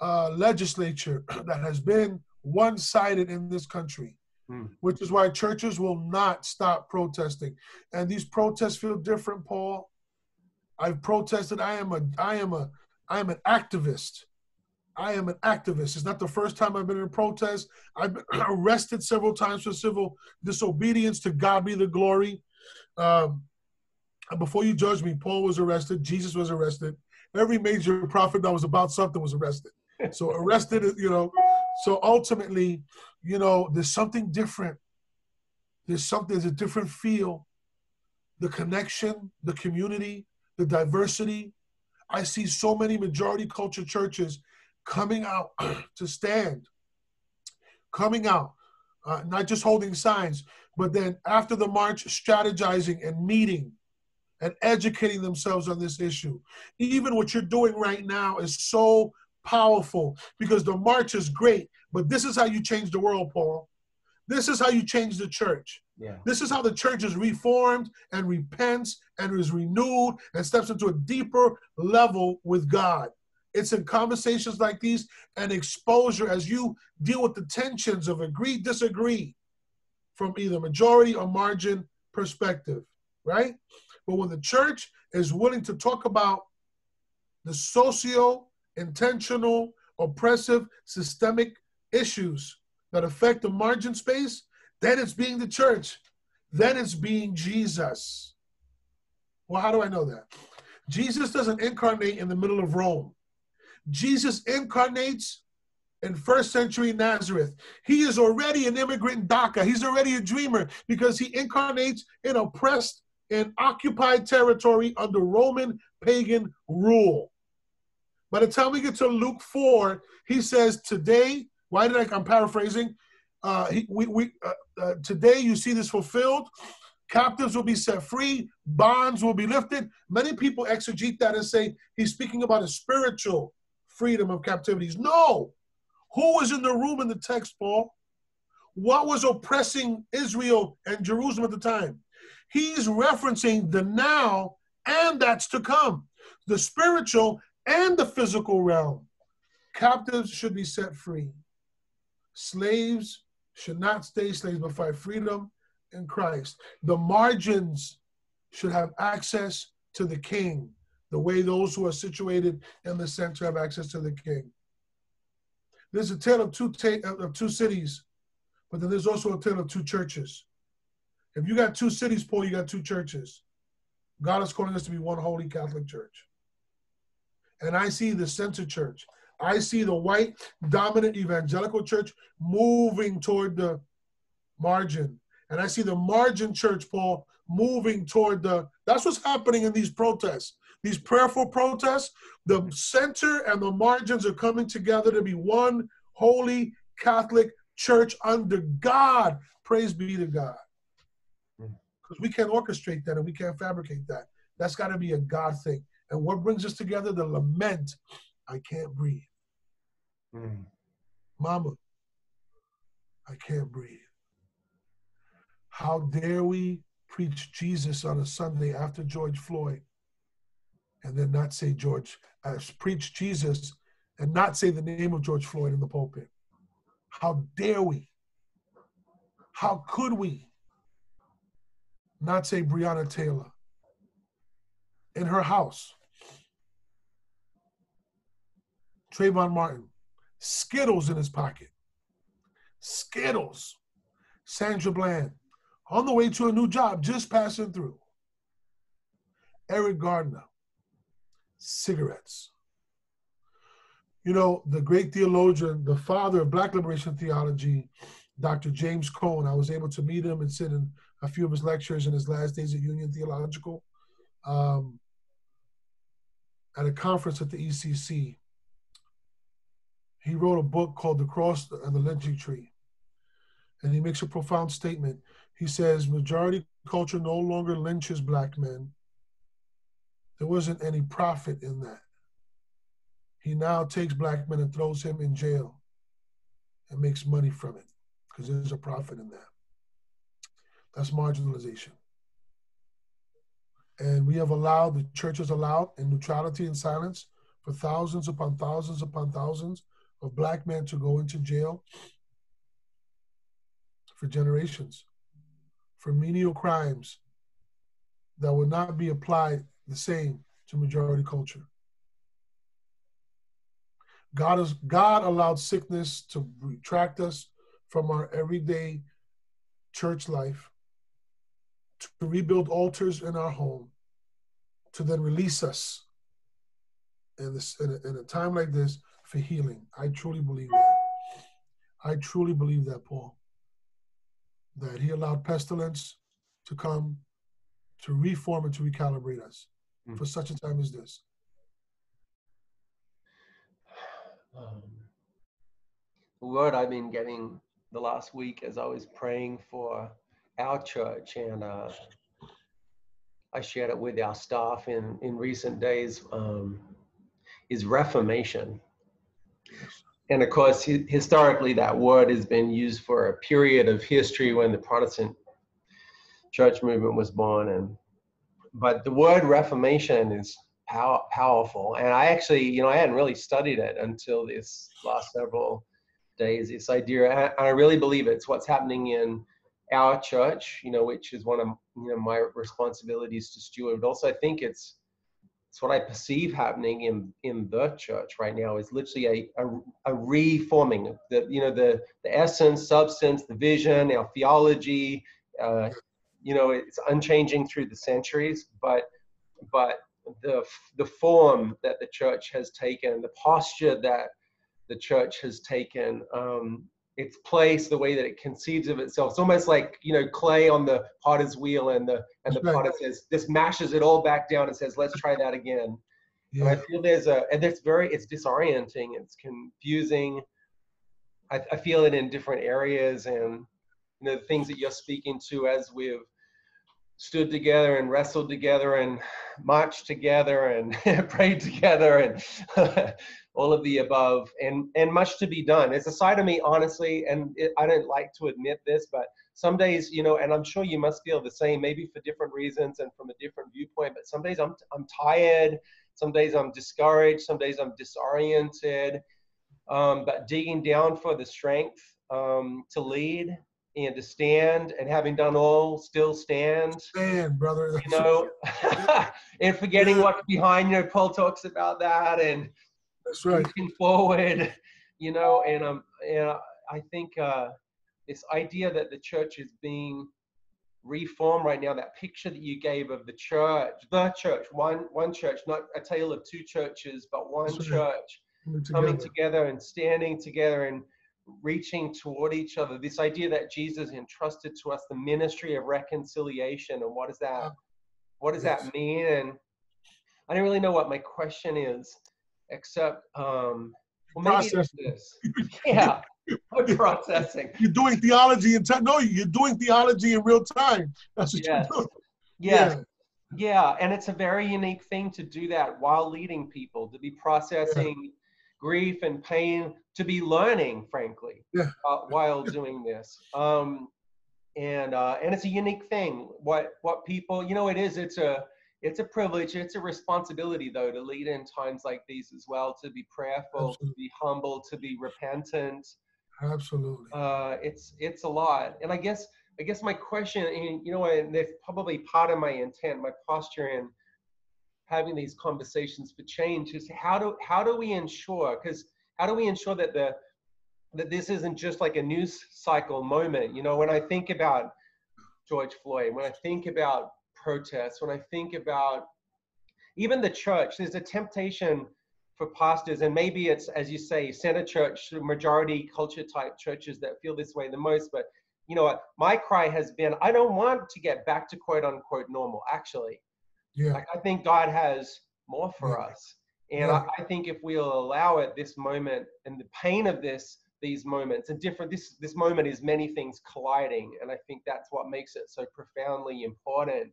[0.00, 4.16] uh, legislature that has been one-sided in this country
[4.48, 4.66] Hmm.
[4.80, 7.56] Which is why churches will not stop protesting.
[7.94, 9.90] And these protests feel different, Paul.
[10.78, 11.60] I've protested.
[11.60, 12.70] I am a I am a
[13.08, 14.24] I am an activist.
[14.96, 15.96] I am an activist.
[15.96, 17.68] It's not the first time I've been in a protest.
[17.96, 21.20] I've been arrested several times for civil disobedience.
[21.20, 22.42] To God be the glory.
[22.98, 23.44] Um,
[24.38, 26.02] before you judge me, Paul was arrested.
[26.02, 26.96] Jesus was arrested.
[27.36, 29.72] Every major prophet that was about something was arrested.
[30.12, 31.30] So arrested, you know.
[31.84, 32.82] So ultimately,
[33.22, 34.76] you know, there's something different.
[35.86, 37.46] There's something, there's a different feel.
[38.40, 40.26] The connection, the community,
[40.58, 41.52] the diversity.
[42.10, 44.40] I see so many majority culture churches
[44.84, 45.52] coming out
[45.96, 46.66] to stand,
[47.92, 48.52] coming out,
[49.06, 50.44] uh, not just holding signs,
[50.76, 53.72] but then after the march, strategizing and meeting
[54.44, 56.38] and educating themselves on this issue.
[56.78, 59.10] Even what you're doing right now is so
[59.42, 63.70] powerful because the march is great, but this is how you change the world, Paul.
[64.28, 65.82] This is how you change the church.
[65.98, 66.16] Yeah.
[66.26, 70.88] This is how the church is reformed and repents and is renewed and steps into
[70.88, 73.08] a deeper level with God.
[73.54, 78.58] It's in conversations like these and exposure as you deal with the tensions of agree,
[78.58, 79.34] disagree
[80.16, 82.82] from either majority or margin perspective,
[83.24, 83.54] right?
[84.06, 86.40] But when the church is willing to talk about
[87.44, 88.46] the socio
[88.76, 91.56] intentional, oppressive, systemic
[91.92, 92.58] issues
[92.92, 94.42] that affect the margin space,
[94.80, 95.98] then it's being the church.
[96.52, 98.34] Then it's being Jesus.
[99.48, 100.26] Well, how do I know that?
[100.88, 103.14] Jesus doesn't incarnate in the middle of Rome.
[103.90, 105.42] Jesus incarnates
[106.02, 107.54] in first century Nazareth.
[107.84, 109.64] He is already an immigrant in Dhaka.
[109.64, 116.52] He's already a dreamer because he incarnates in oppressed and occupied territory under Roman pagan
[116.68, 117.30] rule.
[118.30, 122.24] By the time we get to Luke 4, he says, Today, why did I, I'm
[122.24, 122.94] paraphrasing,
[123.44, 124.52] uh, he, we, we, uh,
[124.82, 126.48] uh, today you see this fulfilled.
[127.10, 129.90] Captives will be set free, bonds will be lifted.
[130.08, 133.52] Many people exegete that and say he's speaking about a spiritual
[133.86, 134.96] freedom of captivities.
[134.96, 135.52] No.
[136.14, 137.94] Who was in the room in the text, Paul?
[138.74, 142.00] What was oppressing Israel and Jerusalem at the time?
[142.54, 146.06] He's referencing the now and that's to come.
[146.46, 149.08] The spiritual and the physical realm.
[149.74, 151.30] Captives should be set free.
[152.32, 153.24] Slaves
[153.54, 155.50] should not stay slaves but find freedom
[155.92, 156.60] in Christ.
[156.84, 157.98] The margins
[158.52, 160.70] should have access to the king.
[161.10, 164.44] the way those who are situated in the center have access to the king.
[165.92, 168.02] There's a tale of two, ta- of two cities,
[168.70, 170.44] but then there's also a tale of two churches.
[171.36, 173.42] If you got two cities, Paul, you got two churches.
[174.22, 176.26] God is calling us to be one holy Catholic church.
[177.60, 179.06] And I see the center church.
[179.40, 180.36] I see the white
[180.68, 183.80] dominant evangelical church moving toward the
[184.60, 185.18] margin.
[185.50, 188.68] And I see the margin church, Paul, moving toward the.
[188.86, 190.54] That's what's happening in these protests.
[190.82, 192.12] These prayerful protests,
[192.46, 198.58] the center and the margins are coming together to be one holy Catholic church under
[198.80, 199.38] God.
[199.64, 200.56] Praise be to God.
[202.04, 204.26] Because we can't orchestrate that and we can't fabricate that.
[204.58, 205.82] That's got to be a God thing.
[206.10, 207.12] And what brings us together?
[207.12, 207.90] The lament
[208.48, 209.22] I can't breathe.
[210.34, 210.64] Mm.
[211.40, 211.72] Mama,
[213.28, 213.98] I can't breathe.
[215.70, 219.80] How dare we preach Jesus on a Sunday after George Floyd
[221.02, 223.72] and then not say George, uh, preach Jesus
[224.18, 226.28] and not say the name of George Floyd in the pulpit?
[227.08, 228.08] How dare we?
[229.52, 230.48] How could we
[232.24, 233.50] not say Breonna Taylor
[235.14, 235.94] in her house?
[239.14, 239.88] Trayvon Martin,
[240.38, 241.68] Skittles in his pocket.
[242.80, 243.76] Skittles.
[244.44, 245.30] Sandra Bland,
[245.90, 247.98] on the way to a new job, just passing through.
[249.70, 250.44] Eric Gardner,
[251.58, 252.50] cigarettes.
[254.24, 257.88] You know, the great theologian, the father of Black liberation theology,
[258.40, 258.70] Dr.
[258.70, 260.90] James Cone, I was able to meet him and sit in
[261.22, 263.82] a few of his lectures in his last days at Union Theological
[264.44, 264.98] um,
[266.76, 268.36] at a conference at the ECC.
[270.18, 272.72] He wrote a book called The Cross and the Lynching Tree.
[273.82, 275.20] And he makes a profound statement.
[275.58, 278.90] He says, majority culture no longer lynches black men
[280.38, 282.00] there wasn't any profit in that.
[283.38, 285.80] He now takes black men and throws him in jail
[286.90, 287.86] and makes money from it
[288.28, 289.46] because there's a profit in that.
[290.96, 291.90] That's marginalization.
[293.98, 297.26] And we have allowed, the church has allowed, in neutrality and silence,
[297.62, 299.82] for thousands upon thousands upon thousands
[300.22, 301.82] of black men to go into jail
[304.16, 305.04] for generations
[305.98, 307.18] for menial crimes
[308.38, 311.62] that would not be applied the same to majority culture.
[314.34, 317.48] God is God allowed sickness to retract us
[317.88, 319.02] from our everyday
[319.92, 320.70] church life,
[322.20, 323.90] to rebuild altars in our home,
[324.92, 326.06] to then release us
[327.38, 329.82] in this in a, in a time like this for healing.
[329.98, 330.94] I truly believe that.
[332.04, 333.36] I truly believe that, Paul.
[334.76, 336.18] That he allowed pestilence
[336.66, 337.18] to come
[338.02, 339.68] to reform and to recalibrate us
[340.08, 340.16] mm.
[340.16, 341.22] for such a time as this?
[344.56, 344.84] Um,
[346.40, 350.12] the word I've been getting the last week as I was praying for
[350.58, 351.88] our church, and uh,
[353.54, 356.80] I shared it with our staff in, in recent days, um,
[357.70, 358.80] is reformation.
[360.30, 364.72] And of course, historically, that word has been used for a period of history when
[364.72, 365.36] the Protestant
[366.54, 367.96] church movement was born and
[368.74, 370.56] but the word reformation is
[370.88, 375.32] pow- powerful and i actually you know i hadn't really studied it until this last
[375.32, 375.84] several
[376.38, 379.44] days this idea and i really believe it's what's happening in
[379.92, 384.00] our church you know which is one of you know my responsibilities to steward.
[384.00, 384.96] But also i think it's
[385.68, 389.80] it's what i perceive happening in in the church right now is literally a, a,
[390.06, 395.24] a reforming the you know the the essence substance the vision our theology
[395.62, 395.90] uh,
[396.44, 398.66] you know it's unchanging through the centuries.
[398.80, 399.04] But
[399.72, 399.96] but
[400.42, 400.64] the
[400.96, 404.28] the form that the church has taken the posture that
[404.88, 406.84] the church has taken um,
[407.16, 410.68] its place the way that it conceives of itself it's almost like you know clay
[410.68, 412.74] on the potter's wheel and the and the right.
[412.74, 415.96] potter says this mashes it all back down and says let's try that again
[416.52, 416.62] yeah.
[416.62, 420.40] and i feel there's a and it's very it's disorienting it's confusing
[421.50, 423.64] I, I feel it in different areas and
[424.20, 426.20] you know the things that you're speaking to as we've
[427.16, 429.18] stood together and wrestled together and
[429.62, 430.94] marched together and
[431.28, 432.42] prayed together and
[433.54, 435.92] all of the above and and much to be done.
[435.92, 439.26] It's a side of me honestly and it, i don't like to admit this but
[439.54, 442.52] some days you know and i'm sure you must feel the same maybe for different
[442.52, 445.78] reasons and from a different viewpoint but some days i'm i'm tired
[446.14, 449.20] some days i'm discouraged some days i'm disoriented
[449.90, 452.00] um, but digging down for the strength
[452.30, 453.56] um, to lead
[453.96, 458.48] and to stand and having done all still stand stand brother you know
[459.60, 460.90] and forgetting what's behind.
[460.90, 462.68] You know, Paul talks about that and
[463.24, 463.64] That's right.
[463.64, 464.74] looking forward.
[465.18, 466.50] You know, and um, and
[466.90, 467.68] I think uh,
[468.28, 470.26] this idea that the church is being
[471.04, 471.94] reformed right now.
[471.94, 476.00] That picture that you gave of the church, the church, one one church, not a
[476.00, 479.28] tale of two churches, but one That's church Coming coming together.
[479.28, 481.02] together and standing together and
[481.62, 482.98] reaching toward each other.
[482.98, 487.72] This idea that Jesus entrusted to us the ministry of reconciliation, and what does that,
[488.38, 488.82] what does Yes.
[488.84, 489.26] that mean?
[489.26, 489.52] And
[490.48, 492.16] I don't really know what my question is,
[492.70, 493.94] except, um,
[494.34, 495.38] well, maybe it's this.
[495.86, 496.22] Yeah,
[496.72, 497.70] we're processing.
[497.78, 499.04] You're doing theology in time.
[499.04, 501.12] No, you're doing theology in real time.
[501.36, 501.86] That's what Yes.
[501.90, 502.08] you're doing.
[502.58, 503.04] Yes.
[503.56, 507.30] Yeah, and it's a very unique thing to do that while leading people, to be
[507.30, 508.32] processing
[508.80, 511.90] grief and pain, to be learning, frankly, Yeah.
[512.08, 513.38] uh, while doing this.
[513.54, 514.08] Um,
[514.76, 516.48] and uh, and it's a unique thing.
[516.58, 518.16] What what people, you know, it is.
[518.16, 518.64] It's a
[519.02, 519.76] it's a privilege.
[519.76, 522.96] It's a responsibility, though, to lead in times like these as well.
[523.04, 526.06] To be prayerful, to be humble, to be repentant
[526.62, 527.26] Absolutely.
[527.32, 528.96] uh, it's it's a lot.
[529.02, 529.46] And I guess
[529.78, 533.30] I guess my question, and you know, and that's probably part of my intent, my
[533.48, 534.08] posture in
[535.06, 538.78] having these conversations for change is how do how do we ensure?
[538.82, 539.04] Because
[539.38, 540.34] how do we ensure that the
[541.16, 543.74] that this isn't just like a news cycle moment?
[543.74, 544.92] You know, when I think about
[545.68, 549.26] George Floyd, when I think about protests, when I think about
[550.16, 552.06] even the church, there's a temptation
[552.56, 557.40] for pastors, and maybe it's as you say, center church, majority culture type churches that
[557.40, 558.30] feel this way the most.
[558.32, 558.44] But
[558.86, 559.22] you know what?
[559.38, 562.82] My cry has been, I don't want to get back to quote unquote normal.
[562.92, 563.40] Actually,
[563.94, 564.12] Yeah.
[564.12, 566.26] like I think God has more for Yeah.
[566.26, 566.56] us,
[566.90, 567.24] and Yeah.
[567.38, 571.24] I, I think if we'll allow it, this moment and the pain of this, these
[571.24, 572.10] moments, and different.
[572.10, 575.84] This this moment is many things colliding, and I think that's what makes it so
[575.94, 577.32] profoundly important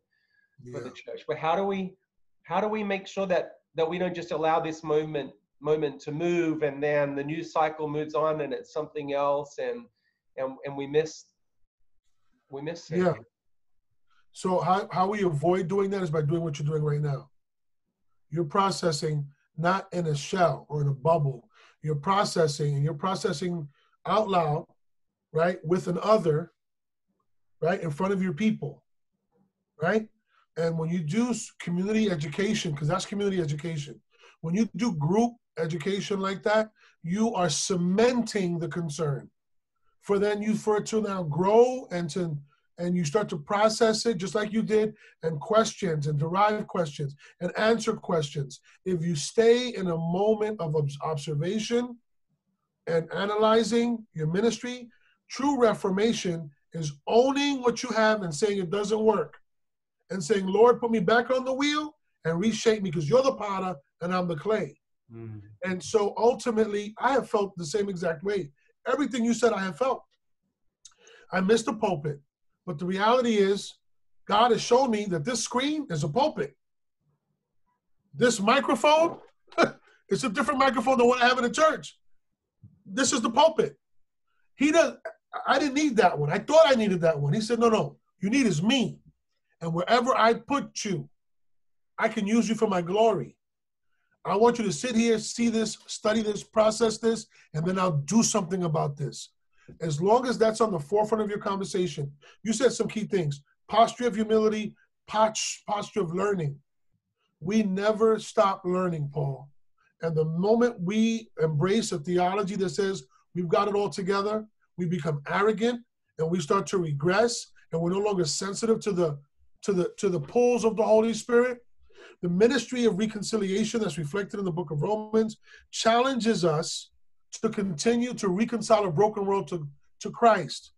[0.70, 1.22] for the church.
[1.26, 1.94] But how do we
[2.42, 6.10] how do we make sure that that we don't just allow this moment moment to
[6.10, 9.86] move and then the news cycle moves on and it's something else and
[10.36, 11.26] and and we miss
[12.50, 12.98] we miss it.
[12.98, 13.14] Yeah.
[14.32, 17.30] So how, how we avoid doing that is by doing what you're doing right now.
[18.30, 19.26] You're processing
[19.56, 21.48] not in a shell or in a bubble.
[21.82, 23.68] You're processing and you're processing
[24.06, 24.66] out loud,
[25.32, 26.52] right, with an other,
[27.60, 28.82] right, in front of your people,
[29.80, 30.08] right?
[30.56, 34.00] And when you do community education, because that's community education,
[34.40, 36.70] when you do group education like that,
[37.02, 39.30] you are cementing the concern
[40.02, 42.36] for then you for it to now grow and to
[42.78, 47.14] and you start to process it just like you did and questions and derive questions
[47.40, 51.96] and answer questions if you stay in a moment of observation
[52.86, 54.88] and analyzing your ministry
[55.30, 59.34] true reformation is owning what you have and saying it doesn't work
[60.10, 61.94] and saying lord put me back on the wheel
[62.24, 64.76] and reshape me because you're the potter and i'm the clay
[65.14, 65.42] Mm.
[65.64, 68.50] and so ultimately, I have felt the same exact way.
[68.86, 70.02] Everything you said, I have felt.
[71.30, 72.18] I missed the pulpit.
[72.66, 73.74] But the reality is,
[74.26, 76.56] God has shown me that this screen is a pulpit.
[78.14, 79.18] This microphone,
[80.08, 81.98] it's a different microphone than what I have in the church.
[82.86, 83.76] This is the pulpit.
[84.54, 84.96] He does.
[85.46, 86.30] I didn't need that one.
[86.30, 87.32] I thought I needed that one.
[87.32, 88.98] He said, no, no, you need is me.
[89.60, 91.08] And wherever I put you,
[91.98, 93.36] I can use you for my glory.
[94.24, 97.92] I want you to sit here, see this, study this, process this, and then I'll
[97.92, 99.30] do something about this.
[99.80, 102.12] As long as that's on the forefront of your conversation,
[102.42, 104.74] you said some key things posture of humility,
[105.06, 106.58] posture of learning.
[107.40, 109.48] We never stop learning, Paul.
[110.02, 113.04] And the moment we embrace a theology that says
[113.34, 114.46] we've got it all together,
[114.76, 115.80] we become arrogant
[116.18, 119.18] and we start to regress and we're no longer sensitive to the
[119.62, 121.58] to the to the pulls of the Holy Spirit
[122.22, 125.38] the ministry of reconciliation that's reflected in the book of Romans
[125.70, 126.90] challenges us
[127.40, 129.66] to continue to reconcile a broken world to,
[130.00, 130.72] to Christ.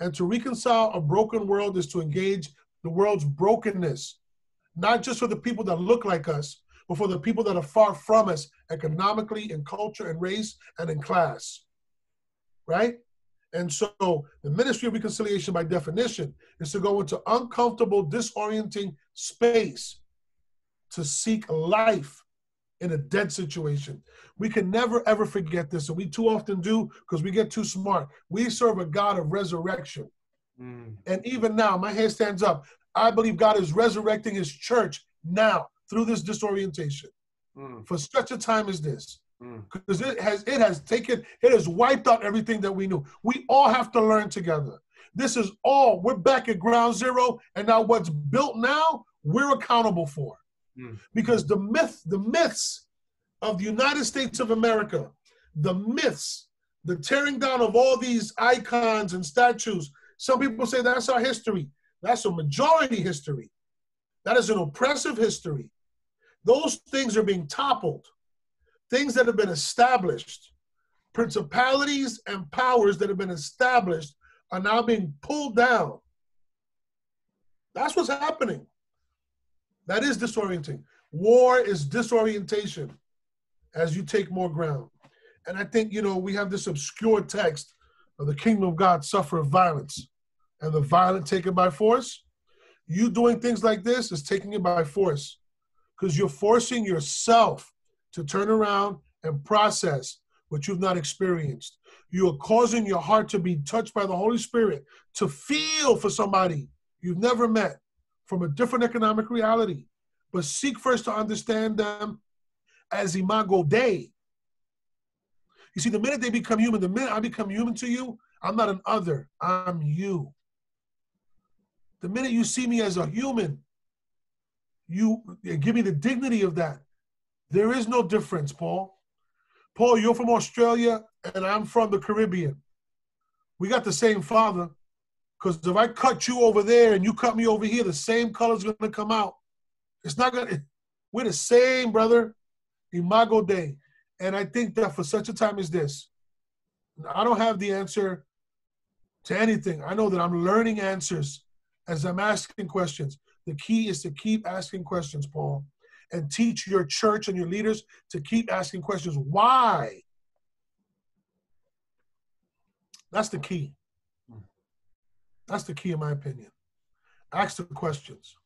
[0.00, 2.50] And to reconcile a broken world is to engage
[2.84, 4.18] the world's brokenness,
[4.76, 7.62] not just for the people that look like us, but for the people that are
[7.62, 11.64] far from us economically, in culture, and race, and in class.
[12.66, 12.96] Right?
[13.52, 20.00] And so the ministry of reconciliation, by definition, is to go into uncomfortable, disorienting space
[20.90, 22.22] to seek life
[22.80, 24.02] in a dead situation.
[24.38, 27.64] We can never ever forget this, and we too often do because we get too
[27.64, 28.08] smart.
[28.28, 30.10] We serve a God of resurrection.
[30.60, 30.96] Mm.
[31.06, 32.64] And even now, my hand stands up.
[32.94, 37.10] I believe God is resurrecting his church now through this disorientation
[37.56, 37.86] Mm.
[37.88, 39.20] for such a time as this.
[39.42, 39.64] Mm.
[39.72, 43.04] Because it has it has taken, it has wiped out everything that we knew.
[43.24, 44.78] We all have to learn together.
[45.14, 50.06] This is all, we're back at ground zero, and now what's built now, we're accountable
[50.06, 50.38] for.
[50.78, 50.98] Mm.
[51.14, 52.86] Because the myth, the myths
[53.42, 55.10] of the United States of America,
[55.54, 56.48] the myths,
[56.84, 59.90] the tearing down of all these icons and statues.
[60.16, 61.68] Some people say that's our history.
[62.02, 63.50] That's a majority history.
[64.24, 65.70] That is an oppressive history.
[66.44, 68.06] Those things are being toppled.
[68.90, 70.52] Things that have been established,
[71.12, 74.14] principalities and powers that have been established
[74.50, 75.98] are now being pulled down.
[77.74, 78.66] That's what's happening.
[79.88, 80.82] That is disorienting.
[81.10, 82.92] War is disorientation
[83.74, 84.90] as you take more ground.
[85.46, 87.74] And I think, you know, we have this obscure text
[88.18, 90.08] of the kingdom of God suffer violence
[90.60, 92.22] and the violent taken by force.
[92.86, 95.38] You doing things like this is taking it by force
[95.98, 97.72] because you're forcing yourself
[98.12, 100.18] to turn around and process
[100.48, 101.78] what you've not experienced.
[102.10, 104.84] You are causing your heart to be touched by the Holy Spirit,
[105.14, 106.68] to feel for somebody
[107.00, 107.78] you've never met
[108.28, 109.86] from a different economic reality.
[110.32, 112.20] But seek first to understand them
[112.92, 114.12] as imago Dei.
[115.74, 118.54] You see, the minute they become human, the minute I become human to you, I'm
[118.54, 120.32] not an other, I'm you.
[122.00, 123.58] The minute you see me as a human,
[124.88, 126.80] you give me the dignity of that.
[127.50, 128.98] There is no difference, Paul.
[129.74, 131.04] Paul, you're from Australia
[131.34, 132.60] and I'm from the Caribbean.
[133.58, 134.70] We got the same father.
[135.40, 138.32] Because if I cut you over there and you cut me over here, the same
[138.32, 139.34] color's gonna come out.
[140.02, 140.62] It's not gonna,
[141.12, 142.34] we're the same, brother.
[142.92, 143.76] Imago Dei.
[144.20, 146.08] And I think that for such a time as this,
[147.14, 148.24] I don't have the answer
[149.24, 149.82] to anything.
[149.84, 151.44] I know that I'm learning answers
[151.86, 153.18] as I'm asking questions.
[153.46, 155.64] The key is to keep asking questions, Paul,
[156.12, 159.16] and teach your church and your leaders to keep asking questions.
[159.16, 160.02] Why?
[163.12, 163.74] That's the key.
[165.48, 166.50] That's the key, in my opinion.
[167.32, 168.36] Ask the questions,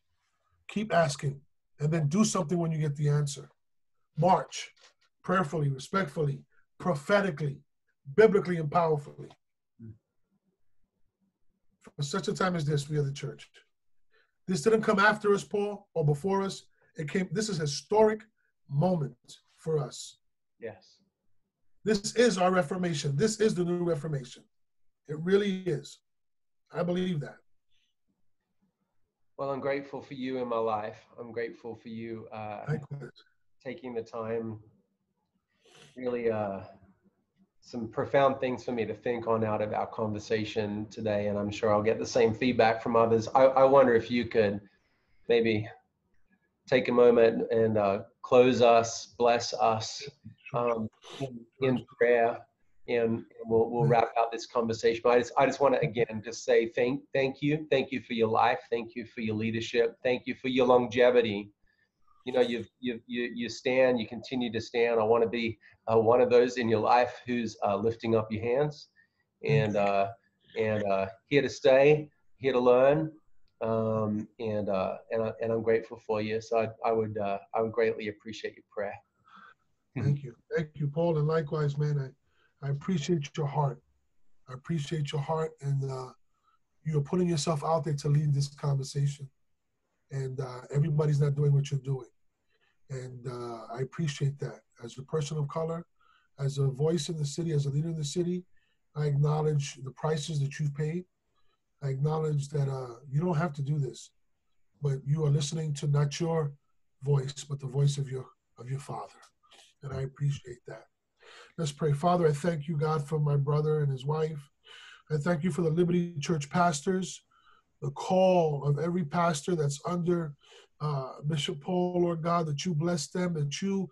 [0.69, 1.41] keep asking,
[1.81, 3.49] and then do something when you get the answer.
[4.17, 4.71] March
[5.23, 6.43] prayerfully, respectfully,
[6.79, 7.61] prophetically,
[8.17, 9.29] biblically, and powerfully.
[11.97, 13.49] For such a time as this, we are the church.
[14.49, 16.65] This didn't come after us, Paul, or before us.
[16.97, 18.23] It came, this is a historic
[18.69, 19.17] moment
[19.57, 20.17] for us.
[20.61, 20.99] Yes.
[21.85, 23.17] This is our Reformation.
[23.17, 24.45] This is the new Reformation.
[25.09, 25.99] It really is.
[26.75, 27.37] I believe that.
[29.37, 30.99] Well, I'm grateful for you in my life.
[31.19, 32.77] I'm grateful for you uh,
[33.65, 34.59] taking the time.
[35.97, 36.61] Really, uh,
[37.61, 41.51] some profound things for me to think on out of our conversation today, and I'm
[41.51, 43.29] sure I'll get the same feedback from others.
[43.35, 44.61] I, I wonder if you could
[45.29, 45.69] maybe
[46.67, 50.09] take a moment and uh, close us, bless us
[50.55, 50.89] um,
[51.21, 52.39] in, in prayer
[52.89, 55.01] and we'll, we'll wrap out this conversation.
[55.05, 58.01] But I just, I just want to again just say thank thank you, thank you
[58.01, 61.51] for your life, thank you for your leadership, thank you for your longevity.
[62.25, 65.01] You know, you've, you you you stand, you continue to stand.
[65.01, 65.59] I want to be
[65.93, 68.89] uh, one of those in your life who's uh, lifting up your hands,
[69.45, 70.09] and uh,
[70.57, 72.09] and uh, here to stay,
[72.39, 73.11] here to learn,
[73.61, 76.41] um, and uh, and and I'm grateful for you.
[76.41, 78.95] So I, I would uh, I would greatly appreciate your prayer.
[79.97, 81.99] Thank you, thank you, Paul, and likewise, man.
[81.99, 82.22] I,
[82.63, 83.81] I appreciate your heart.
[84.49, 86.13] I appreciate your heart, and uh,
[86.85, 89.29] you're putting yourself out there to lead this conversation.
[90.11, 92.09] And uh, everybody's not doing what you're doing.
[92.91, 94.61] And uh, I appreciate that.
[94.85, 95.87] As a person of color,
[96.39, 98.45] as a voice in the city, as a leader in the city,
[98.95, 101.05] I acknowledge the prices that you've paid.
[101.83, 104.11] I acknowledge that uh, you don't have to do this,
[104.83, 106.53] but you are listening to not your
[107.03, 108.27] voice, but the voice of your
[108.59, 109.21] of your father,
[109.83, 110.92] and I appreciate that.
[111.59, 111.93] Let's pray.
[111.93, 114.51] Father, I thank you, God, for my brother and his wife.
[115.11, 117.23] I thank you for the Liberty Church pastors,
[117.83, 120.35] the call of every pastor that's under
[120.81, 123.89] uh, Bishop Paul, Lord God, that you bless them, that you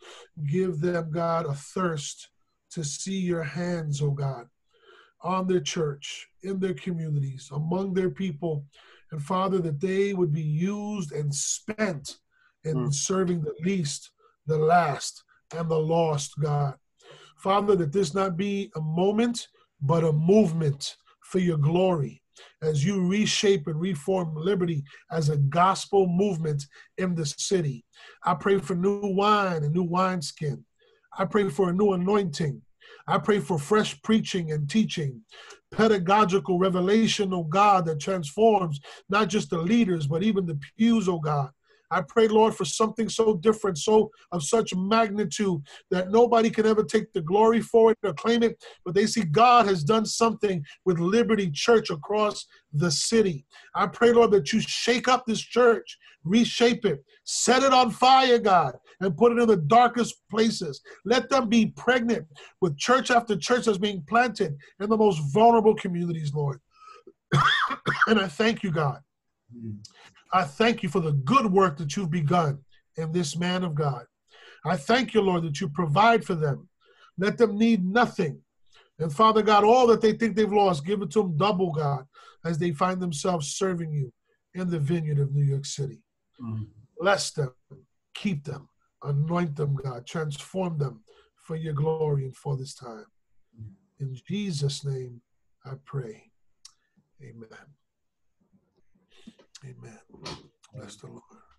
[0.50, 2.30] give them, God, a thirst
[2.70, 4.46] to see your hands, oh God,
[5.22, 8.64] on their church, in their communities, among their people.
[9.12, 12.16] And Father, that they would be used and spent
[12.64, 12.94] in mm.
[12.94, 14.10] serving the least,
[14.46, 15.22] the last,
[15.54, 16.74] and the lost, God.
[17.40, 19.48] Father, that this not be a moment,
[19.80, 22.22] but a movement for your glory
[22.62, 26.64] as you reshape and reform liberty as a gospel movement
[26.98, 27.84] in the city.
[28.24, 30.64] I pray for new wine and new wineskin.
[31.16, 32.60] I pray for a new anointing.
[33.06, 35.22] I pray for fresh preaching and teaching,
[35.72, 41.18] pedagogical revelation, oh God, that transforms not just the leaders, but even the pews, oh
[41.18, 41.50] God.
[41.90, 46.84] I pray, Lord, for something so different, so of such magnitude that nobody can ever
[46.84, 50.64] take the glory for it or claim it, but they see God has done something
[50.84, 53.44] with Liberty Church across the city.
[53.74, 58.38] I pray, Lord, that you shake up this church, reshape it, set it on fire,
[58.38, 60.80] God, and put it in the darkest places.
[61.04, 62.26] Let them be pregnant
[62.60, 66.60] with church after church that's being planted in the most vulnerable communities, Lord.
[68.06, 69.00] and I thank you, God.
[70.32, 72.60] I thank you for the good work that you've begun
[72.96, 74.04] in this man of God.
[74.64, 76.68] I thank you, Lord, that you provide for them.
[77.18, 78.40] Let them need nothing.
[78.98, 82.04] And Father God, all that they think they've lost, give it to them double, God,
[82.44, 84.12] as they find themselves serving you
[84.54, 86.02] in the vineyard of New York City.
[86.40, 86.66] Mm.
[86.98, 87.52] Bless them,
[88.14, 88.68] keep them,
[89.02, 91.02] anoint them, God, transform them
[91.36, 93.06] for your glory and for this time.
[93.58, 93.70] Mm.
[94.00, 95.22] In Jesus' name,
[95.64, 96.30] I pray.
[97.22, 97.79] Amen.
[99.64, 99.98] Amen.
[100.74, 101.49] Bless the Lord.